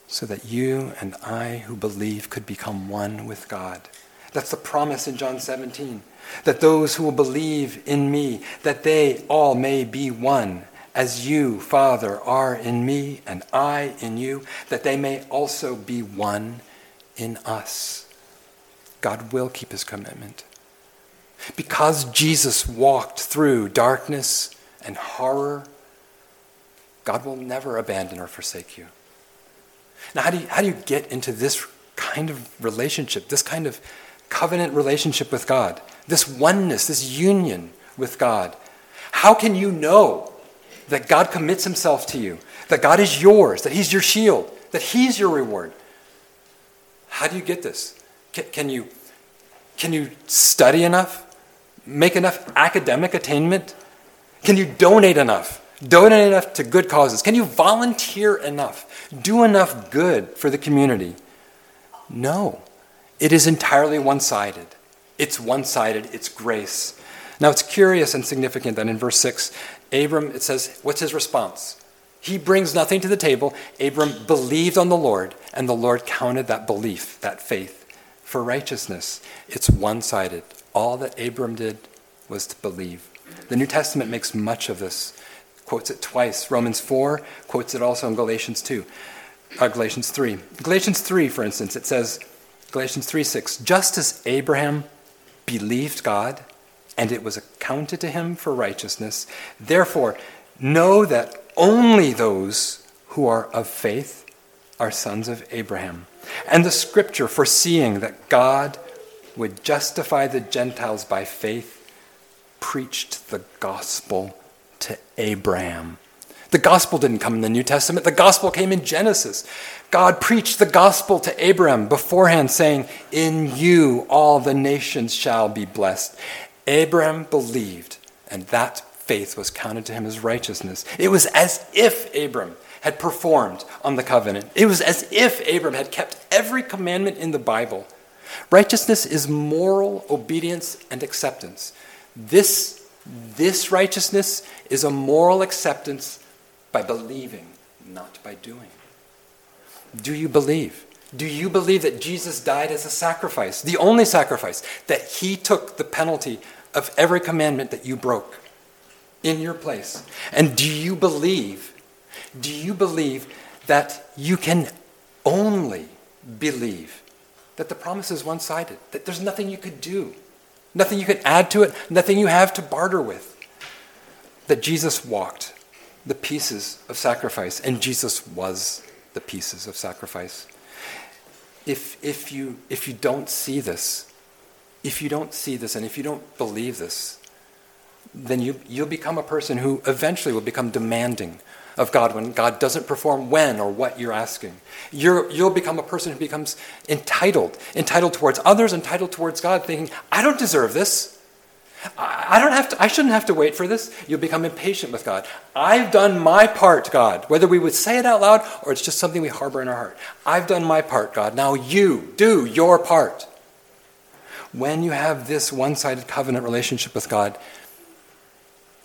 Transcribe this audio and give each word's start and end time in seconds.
so 0.07 0.27
that 0.27 0.47
you 0.47 0.93
and 1.01 1.15
I 1.17 1.59
who 1.59 1.77
believe 1.77 2.31
could 2.31 2.47
become 2.47 2.89
one 2.89 3.27
with 3.27 3.49
God. 3.49 3.83
That's 4.33 4.51
the 4.51 4.57
promise 4.57 5.07
in 5.07 5.17
John 5.17 5.39
17. 5.39 6.03
That 6.45 6.61
those 6.61 6.97
who 6.97 7.05
will 7.05 7.13
believe 7.13 7.83
in 7.87 8.11
me, 8.11 8.43
that 8.63 8.83
they 8.83 9.25
all 9.29 9.55
may 9.55 9.85
be 9.85 10.11
one, 10.11 10.65
as 10.99 11.29
you, 11.29 11.61
Father, 11.61 12.21
are 12.23 12.57
in 12.57 12.85
me 12.85 13.21
and 13.25 13.45
I 13.53 13.95
in 14.01 14.19
you, 14.19 14.45
that 14.69 14.83
they 14.83 14.97
may 14.97 15.23
also 15.31 15.77
be 15.77 16.03
one 16.03 16.59
in 17.17 17.37
us. 17.39 18.13
God 19.01 19.33
will 19.33 19.49
keep 19.49 19.71
his 19.71 19.85
commitment. 19.85 20.43
Because 21.55 22.05
Jesus 22.07 22.67
walked 22.67 23.21
through 23.21 23.69
darkness 23.69 24.51
and 24.85 24.97
horror, 24.97 25.63
God 27.05 27.25
will 27.25 27.37
never 27.37 27.77
abandon 27.77 28.19
or 28.19 28.27
forsake 28.27 28.77
you. 28.77 28.89
Now, 30.17 30.23
how 30.23 30.31
do 30.33 30.39
you, 30.39 30.49
how 30.49 30.63
do 30.63 30.67
you 30.67 30.77
get 30.85 31.13
into 31.13 31.31
this 31.31 31.65
kind 31.95 32.29
of 32.29 32.61
relationship, 32.61 33.29
this 33.29 33.43
kind 33.43 33.69
of 33.69 33.81
covenant 34.31 34.75
relationship 34.75 35.31
with 35.31 35.47
God, 35.47 35.81
this 36.09 36.27
oneness, 36.27 36.89
this 36.89 37.09
union 37.09 37.71
with 37.97 38.19
God? 38.19 38.57
How 39.13 39.33
can 39.33 39.55
you 39.55 39.71
know 39.71 40.33
that 40.89 41.09
God 41.09 41.31
commits 41.31 41.65
himself 41.65 42.07
to 42.09 42.19
you, 42.19 42.39
that 42.69 42.83
God 42.83 43.01
is 43.01 43.23
yours, 43.23 43.63
that 43.63 43.73
he's 43.73 43.93
your 43.93 44.03
shield, 44.03 44.51
that 44.73 44.83
he's 44.83 45.19
your 45.19 45.31
reward? 45.31 45.73
How 47.09 47.27
do 47.27 47.37
you 47.37 47.43
get 47.43 47.63
this? 47.63 47.99
Can, 48.33 48.45
can 48.53 48.69
you, 48.69 48.89
can 49.77 49.93
you 49.93 50.11
study 50.27 50.85
enough? 50.85 51.25
Make 51.87 52.17
enough 52.17 52.51
academic 52.55 53.15
attainment? 53.15 53.75
Can 54.43 54.57
you 54.57 54.67
donate 54.67 55.17
enough? 55.17 55.65
Donate 55.87 56.29
enough 56.29 56.55
to 56.55 56.65
good 56.65 56.89
causes? 56.89 57.23
Can 57.23 57.35
you 57.35 57.45
volunteer 57.45 58.37
enough? 58.37 59.09
Do 59.23 59.45
enough 59.45 59.91
good 59.91 60.31
for 60.31 60.51
the 60.51 60.59
community? 60.59 61.15
No. 62.11 62.63
It 63.21 63.33
is 63.33 63.47
entirely 63.47 63.99
one 63.99 64.21
sided. 64.21 64.67
It's 65.19 65.41
one 65.41 65.65
sided, 65.65 66.09
it's 66.13 66.29
grace. 66.29 67.01
Now 67.41 67.51
it's 67.51 67.63
curious 67.63 68.15
and 68.15 68.25
significant 68.25 68.77
that 68.77 68.89
in 68.89 68.99
verse 68.99 69.19
6, 69.19 69.53
Abram, 69.93 70.31
it 70.33 70.43
says, 70.43 70.79
what's 70.83 71.01
his 71.01 71.15
response? 71.15 71.83
He 72.21 72.37
brings 72.37 72.75
nothing 72.75 73.01
to 73.01 73.09
the 73.09 73.17
table. 73.17 73.55
Abram 73.81 74.27
believed 74.27 74.77
on 74.77 74.89
the 74.89 74.97
Lord, 74.97 75.35
and 75.55 75.69
the 75.69 75.75
Lord 75.75 76.05
counted 76.05 76.47
that 76.49 76.67
belief, 76.67 77.21
that 77.21 77.41
faith, 77.41 77.87
for 78.23 78.43
righteousness. 78.43 79.23
It's 79.49 79.71
one 79.71 80.03
sided. 80.03 80.43
All 80.75 80.97
that 80.99 81.19
Abram 81.19 81.55
did 81.55 81.79
was 82.29 82.47
to 82.49 82.57
believe. 82.61 83.09
The 83.49 83.57
New 83.57 83.67
Testament 83.67 84.11
makes 84.11 84.35
much 84.35 84.69
of 84.69 84.79
this 84.79 85.19
quotes 85.69 85.91
it 85.91 86.01
twice. 86.01 86.51
Romans 86.51 86.81
4 86.81 87.21
quotes 87.47 87.75
it 87.75 87.83
also 87.83 88.09
in 88.09 88.15
Galatians 88.15 88.63
2. 88.63 88.87
Uh, 89.61 89.69
Galatians 89.69 90.11
3. 90.11 90.39
Galatians 90.63 91.01
3, 91.03 91.29
for 91.29 91.45
instance, 91.45 91.77
it 91.77 91.85
says, 91.85 92.21
Galatians 92.71 93.07
3 93.07 93.23
6, 93.23 93.59
just 93.59 93.99
as 93.99 94.23
Abraham 94.25 94.85
believed 95.45 96.03
God 96.03 96.43
and 96.99 97.13
it 97.13 97.23
was 97.23 97.37
accounted 97.37 98.01
to 98.01 98.11
him 98.11 98.35
for 98.35 98.53
righteousness, 98.53 99.27
therefore 99.59 100.19
know 100.59 101.07
that 101.07 101.43
only 101.57 102.13
those 102.13 102.87
who 103.11 103.27
are 103.27 103.47
of 103.53 103.69
faith 103.69 104.27
are 104.79 104.91
sons 104.91 105.29
of 105.29 105.47
Abraham. 105.51 106.07
And 106.51 106.65
the 106.65 106.71
scripture 106.71 107.29
foreseeing 107.29 108.01
that 108.01 108.29
God 108.29 108.79
would 109.37 109.63
justify 109.63 110.27
the 110.27 110.41
Gentiles 110.41 111.05
by 111.05 111.25
faith 111.25 111.77
preached 112.61 113.31
the 113.31 113.43
gospel 113.61 114.37
to 114.81 114.99
Abraham. 115.17 115.99
The 116.51 116.59
gospel 116.59 116.99
didn't 116.99 117.19
come 117.19 117.35
in 117.35 117.41
the 117.43 117.49
New 117.49 117.63
Testament, 117.63 118.05
the 118.05 118.11
gospel 118.11 118.51
came 118.51 118.73
in 118.73 118.85
Genesis. 118.85 119.47
God 119.91 120.21
preached 120.21 120.59
the 120.59 120.67
gospel 120.67 121.21
to 121.21 121.45
Abraham 121.45 121.89
beforehand, 121.89 122.51
saying, 122.51 122.87
In 123.13 123.55
you 123.57 124.07
all 124.09 124.41
the 124.41 124.55
nations 124.55 125.15
shall 125.15 125.49
be 125.49 125.65
blessed. 125.65 126.19
Abraham 126.69 127.25
believed, 127.25 127.97
and 128.31 128.47
that 128.49 128.81
faith 128.81 129.37
was 129.37 129.51
counted 129.51 129.87
to 129.87 129.95
him 129.95 130.05
as 130.05 130.21
righteousness. 130.21 130.85
It 130.99 131.09
was 131.09 131.27
as 131.27 131.67
if 131.73 132.15
Abram 132.15 132.57
had 132.83 132.99
performed 132.99 133.65
on 133.83 133.97
the 133.97 134.03
covenant, 134.03 134.51
it 134.55 134.67
was 134.67 134.81
as 134.81 135.11
if 135.11 135.41
Abram 135.49 135.75
had 135.75 135.91
kept 135.91 136.25
every 136.31 136.63
commandment 136.63 137.17
in 137.17 137.33
the 137.33 137.39
Bible. 137.39 137.87
Righteousness 138.51 139.07
is 139.07 139.27
moral 139.27 140.05
obedience 140.11 140.77
and 140.91 141.03
acceptance. 141.03 141.73
This 142.15 142.85
this 143.37 143.73
righteousness 143.73 144.47
is 144.69 144.85
a 144.85 144.91
moral 144.91 145.41
acceptance 145.41 146.23
by 146.73 146.83
believing, 146.83 147.47
not 147.87 148.23
by 148.23 148.35
doing. 148.35 148.69
Do 149.97 150.15
you 150.15 150.29
believe? 150.29 150.85
Do 151.17 151.27
you 151.27 151.49
believe 151.49 151.83
that 151.83 152.03
Jesus 152.03 152.39
died 152.39 152.71
as 152.71 152.85
a 152.85 152.91
sacrifice, 152.91 153.63
the 153.63 153.79
only 153.79 154.05
sacrifice, 154.05 154.63
that 154.89 155.05
he 155.09 155.37
took 155.37 155.79
the 155.79 155.85
penalty 155.85 156.39
of 156.79 156.95
every 156.97 157.21
commandment 157.21 157.71
that 157.73 157.85
you 157.85 157.97
broke 157.97 158.39
in 159.23 159.41
your 159.41 159.55
place? 159.55 160.05
And 160.33 160.57
do 160.57 160.71
you 160.71 160.97
believe, 160.97 161.75
do 162.41 162.53
you 162.53 162.73
believe 162.73 163.27
that 163.67 164.11
you 164.17 164.37
can 164.37 164.71
only 165.25 165.89
believe 166.39 167.03
that 167.57 167.69
the 167.69 167.75
promise 167.75 168.11
is 168.11 168.25
one 168.25 168.41
sided, 168.41 168.79
that 168.93 169.05
there's 169.05 169.21
nothing 169.21 169.51
you 169.51 169.59
could 169.59 169.81
do? 169.81 170.15
Nothing 170.75 171.01
you 171.01 171.05
could 171.05 171.21
add 171.25 171.51
to 171.51 171.63
it, 171.63 171.75
nothing 171.91 172.19
you 172.19 172.29
have 172.29 172.55
to 172.55 172.63
barter 172.63 173.03
with. 173.03 173.35
That 174.47 174.63
Jesus 174.63 175.05
walked 175.05 175.55
the 176.07 176.15
pieces 176.15 176.83
of 176.89 176.97
sacrifice, 176.97 177.61
and 177.61 177.83
Jesus 177.83 178.27
was 178.27 178.83
the 179.15 179.21
pieces 179.21 179.67
of 179.67 179.77
sacrifice. 179.77 180.47
If, 181.67 182.03
if, 182.03 182.33
you, 182.33 182.57
if 182.71 182.89
you 182.89 182.95
don't 182.95 183.29
see 183.29 183.61
this, 183.61 184.08
if 184.89 185.03
you 185.03 185.11
don't 185.11 185.35
see 185.35 185.57
this 185.57 185.77
and 185.77 185.85
if 185.85 185.99
you 185.99 186.03
don't 186.03 186.39
believe 186.39 186.79
this, 186.79 187.21
then 188.15 188.41
you, 188.41 188.59
you'll 188.67 188.87
become 188.87 189.19
a 189.19 189.23
person 189.23 189.59
who 189.59 189.83
eventually 189.87 190.33
will 190.33 190.41
become 190.41 190.71
demanding 190.71 191.41
of 191.77 191.93
God 191.93 192.15
when 192.15 192.33
God 192.33 192.59
doesn't 192.59 192.87
perform 192.87 193.29
when 193.29 193.61
or 193.61 193.71
what 193.71 194.01
you're 194.01 194.15
asking. 194.15 194.57
you 194.91 195.31
you'll 195.31 195.51
become 195.51 195.79
a 195.79 195.83
person 195.83 196.11
who 196.11 196.19
becomes 196.19 196.57
entitled, 196.89 197.59
entitled 197.77 198.15
towards 198.15 198.41
others, 198.47 198.73
entitled 198.73 199.13
towards 199.13 199.43
God, 199.43 199.65
thinking, 199.65 199.95
I 200.11 200.23
don't 200.23 200.39
deserve 200.39 200.73
this. 200.73 201.15
I 201.99 202.41
don't 202.41 202.53
have 202.53 202.71
to, 202.71 202.83
I 202.83 202.89
shouldn't 202.89 203.13
have 203.13 203.27
to 203.27 203.35
wait 203.35 203.55
for 203.55 203.69
this. 203.69 203.95
You'll 204.09 204.19
become 204.19 204.47
impatient 204.47 204.91
with 204.91 205.05
God. 205.05 205.27
I've 205.55 205.93
done 205.93 206.19
my 206.19 206.47
part, 206.47 206.91
God. 206.91 207.27
Whether 207.29 207.47
we 207.47 207.61
would 207.61 207.75
say 207.75 207.99
it 207.99 208.07
out 208.07 208.23
loud 208.23 208.41
or 208.65 208.73
it's 208.73 208.83
just 208.83 208.99
something 208.99 209.23
we 209.23 209.29
harbor 209.29 209.61
in 209.63 209.69
our 209.69 209.77
heart. 209.77 209.99
I've 210.27 210.47
done 210.49 210.65
my 210.65 210.81
part, 210.81 211.15
God. 211.15 211.37
Now 211.37 211.55
you 211.55 212.15
do 212.17 212.47
your 212.47 212.79
part. 212.81 213.27
When 214.53 214.83
you 214.83 214.93
have 214.93 215.29
this 215.29 215.53
one 215.53 215.77
sided 215.77 216.07
covenant 216.07 216.45
relationship 216.45 216.95
with 216.95 217.09
God, 217.09 217.39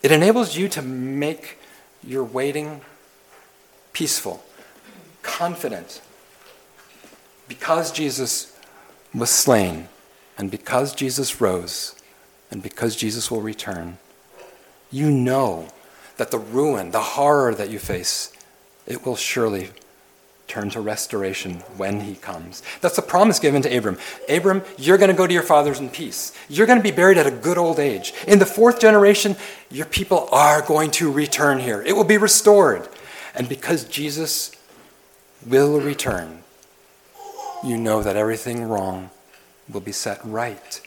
it 0.01 0.11
enables 0.11 0.57
you 0.57 0.68
to 0.70 0.82
make 0.82 1.57
your 2.03 2.24
waiting 2.24 2.82
peaceful, 3.93 4.43
confident. 5.22 6.01
Because 7.47 7.91
Jesus 7.91 8.57
was 9.14 9.30
slain, 9.30 9.88
and 10.38 10.51
because 10.51 10.93
Jesus 10.93 11.39
rose, 11.39 11.95
and 12.51 12.61
because 12.61 12.95
Jesus 12.95 13.32
will 13.32 13.41
return, 13.41 13.97
you 14.91 15.09
know 15.09 15.68
that 16.18 16.32
the 16.32 16.39
ruin, 16.39 16.91
the 16.91 16.99
horror 16.99 17.55
that 17.55 17.70
you 17.70 17.80
face, 17.80 18.34
it 18.86 19.05
will 19.05 19.16
surely 19.16 19.70
turn 20.48 20.70
to 20.70 20.82
restoration 20.82 21.56
when 21.78 22.02
he 22.02 22.16
comes. 22.16 22.62
That's 22.82 22.96
the 22.96 23.02
promise 23.02 23.39
given 23.39 23.62
to 23.64 23.76
Abram. 23.76 23.98
Abram, 24.30 24.64
you're 24.78 24.98
going 24.98 25.10
to 25.10 25.18
go 25.18 25.26
to 25.26 25.34
your 25.34 25.44
fathers 25.44 25.80
in 25.80 25.89
peace. 25.89 26.34
You're 26.50 26.68
going 26.68 26.80
to 26.80 26.84
be 26.84 26.91
buried 26.91 27.18
at 27.18 27.28
a 27.28 27.32
good 27.32 27.58
old 27.58 27.80
age. 27.80 28.14
In 28.28 28.39
the 28.39 28.46
fourth 28.46 28.80
generation, 28.80 29.36
your 29.72 29.86
people 29.86 30.28
are 30.32 30.62
going 30.62 30.91
to 30.91 31.12
return 31.12 31.60
here. 31.60 31.82
It 31.82 31.96
will 31.96 32.04
be 32.04 32.18
restored. 32.18 32.88
And 33.34 33.50
because 33.50 33.86
Jesus 33.86 34.52
will 35.46 35.80
return, 35.80 36.44
you 37.64 37.78
know 37.78 38.04
that 38.04 38.16
everything 38.16 38.64
wrong 38.64 39.10
will 39.72 39.82
be 39.82 39.91
set 39.91 40.24
right. 40.24 40.82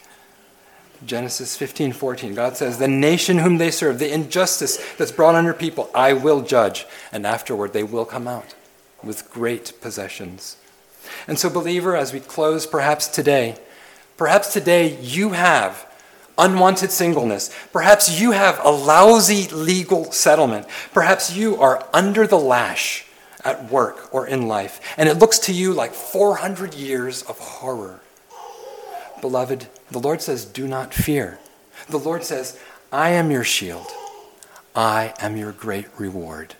Genesis 1.04 1.56
15, 1.56 1.92
14, 1.92 2.34
God 2.34 2.56
says, 2.56 2.78
The 2.78 2.88
nation 2.88 3.38
whom 3.38 3.58
they 3.58 3.70
serve, 3.70 3.98
the 3.98 4.12
injustice 4.12 4.78
that's 4.96 5.12
brought 5.12 5.34
on 5.34 5.44
your 5.44 5.54
people, 5.54 5.90
I 5.94 6.12
will 6.12 6.42
judge, 6.42 6.86
and 7.12 7.26
afterward 7.26 7.72
they 7.72 7.82
will 7.82 8.04
come 8.04 8.28
out 8.28 8.54
with 9.06 9.30
great 9.30 9.72
possessions. 9.80 10.56
And 11.26 11.38
so, 11.38 11.48
believer, 11.48 11.96
as 11.96 12.12
we 12.12 12.20
close 12.20 12.66
perhaps 12.66 13.06
today, 13.08 13.56
perhaps 14.16 14.52
today 14.52 14.98
you 15.00 15.30
have 15.30 15.86
unwanted 16.38 16.90
singleness. 16.90 17.54
Perhaps 17.72 18.20
you 18.20 18.32
have 18.32 18.60
a 18.64 18.70
lousy 18.70 19.48
legal 19.48 20.12
settlement. 20.12 20.66
Perhaps 20.92 21.34
you 21.34 21.56
are 21.56 21.86
under 21.92 22.26
the 22.26 22.38
lash 22.38 23.06
at 23.44 23.70
work 23.70 24.12
or 24.12 24.26
in 24.26 24.48
life, 24.48 24.80
and 24.98 25.08
it 25.08 25.18
looks 25.18 25.38
to 25.38 25.52
you 25.52 25.72
like 25.72 25.92
400 25.92 26.74
years 26.74 27.22
of 27.22 27.38
horror. 27.38 28.00
Beloved, 29.20 29.68
the 29.90 30.00
Lord 30.00 30.20
says, 30.20 30.44
Do 30.44 30.66
not 30.66 30.92
fear. 30.92 31.38
The 31.88 31.98
Lord 31.98 32.24
says, 32.24 32.60
I 32.92 33.10
am 33.10 33.30
your 33.30 33.44
shield. 33.44 33.86
I 34.74 35.14
am 35.20 35.36
your 35.36 35.52
great 35.52 35.86
reward. 35.96 36.54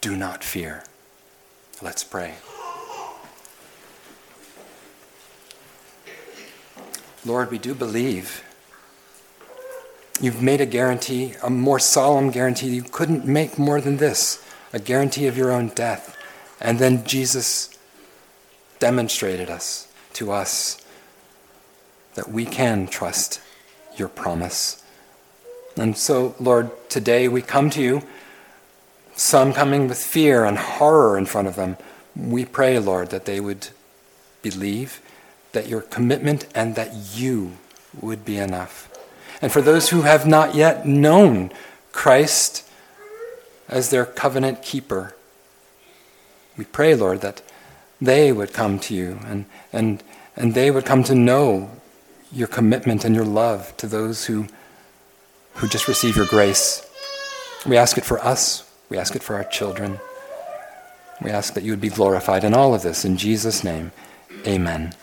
Do 0.00 0.16
not 0.16 0.44
fear. 0.44 0.84
Let's 1.82 2.04
pray. 2.04 2.34
Lord, 7.24 7.50
we 7.50 7.58
do 7.58 7.74
believe. 7.74 8.44
You've 10.20 10.42
made 10.42 10.60
a 10.60 10.66
guarantee, 10.66 11.34
a 11.42 11.50
more 11.50 11.78
solemn 11.78 12.30
guarantee. 12.30 12.68
You 12.68 12.82
couldn't 12.82 13.26
make 13.26 13.58
more 13.58 13.80
than 13.80 13.96
this 13.96 14.44
a 14.72 14.78
guarantee 14.78 15.26
of 15.26 15.36
your 15.36 15.50
own 15.50 15.68
death. 15.68 16.16
And 16.60 16.78
then 16.78 17.04
Jesus 17.04 17.76
demonstrated 18.78 19.50
us 19.50 19.88
to 20.14 20.30
us 20.30 20.84
that 22.14 22.30
we 22.30 22.44
can 22.44 22.86
trust 22.86 23.40
your 23.96 24.08
promise. 24.08 24.82
And 25.76 25.96
so, 25.96 26.34
Lord, 26.38 26.70
today 26.88 27.26
we 27.26 27.42
come 27.42 27.70
to 27.70 27.82
you 27.82 28.02
some 29.16 29.52
coming 29.52 29.88
with 29.88 29.98
fear 29.98 30.44
and 30.44 30.58
horror 30.58 31.16
in 31.16 31.26
front 31.26 31.48
of 31.48 31.56
them. 31.56 31.76
We 32.16 32.44
pray, 32.44 32.78
Lord, 32.78 33.10
that 33.10 33.24
they 33.24 33.40
would 33.40 33.68
believe 34.42 35.00
that 35.52 35.68
your 35.68 35.80
commitment 35.80 36.46
and 36.54 36.74
that 36.74 36.92
you 37.14 37.52
would 38.00 38.24
be 38.24 38.36
enough. 38.38 38.90
And 39.40 39.52
for 39.52 39.62
those 39.62 39.90
who 39.90 40.02
have 40.02 40.26
not 40.26 40.54
yet 40.54 40.86
known 40.86 41.50
Christ 41.92 42.68
as 43.68 43.90
their 43.90 44.04
covenant 44.04 44.62
keeper, 44.62 45.14
we 46.56 46.64
pray, 46.64 46.94
Lord, 46.94 47.20
that 47.20 47.42
they 48.00 48.32
would 48.32 48.52
come 48.52 48.78
to 48.80 48.94
you 48.94 49.18
and, 49.26 49.46
and, 49.72 50.02
and 50.36 50.54
they 50.54 50.70
would 50.70 50.84
come 50.84 51.02
to 51.04 51.14
know 51.14 51.70
your 52.32 52.48
commitment 52.48 53.04
and 53.04 53.14
your 53.14 53.24
love 53.24 53.76
to 53.76 53.86
those 53.86 54.26
who, 54.26 54.46
who 55.54 55.68
just 55.68 55.88
receive 55.88 56.16
your 56.16 56.26
grace. 56.26 56.86
We 57.66 57.76
ask 57.76 57.96
it 57.96 58.04
for 58.04 58.18
us. 58.18 58.63
We 58.88 58.98
ask 58.98 59.16
it 59.16 59.22
for 59.22 59.34
our 59.36 59.44
children. 59.44 59.98
We 61.22 61.30
ask 61.30 61.54
that 61.54 61.64
you 61.64 61.72
would 61.72 61.80
be 61.80 61.88
glorified 61.88 62.44
in 62.44 62.54
all 62.54 62.74
of 62.74 62.82
this. 62.82 63.04
In 63.04 63.16
Jesus' 63.16 63.64
name, 63.64 63.92
amen. 64.46 64.94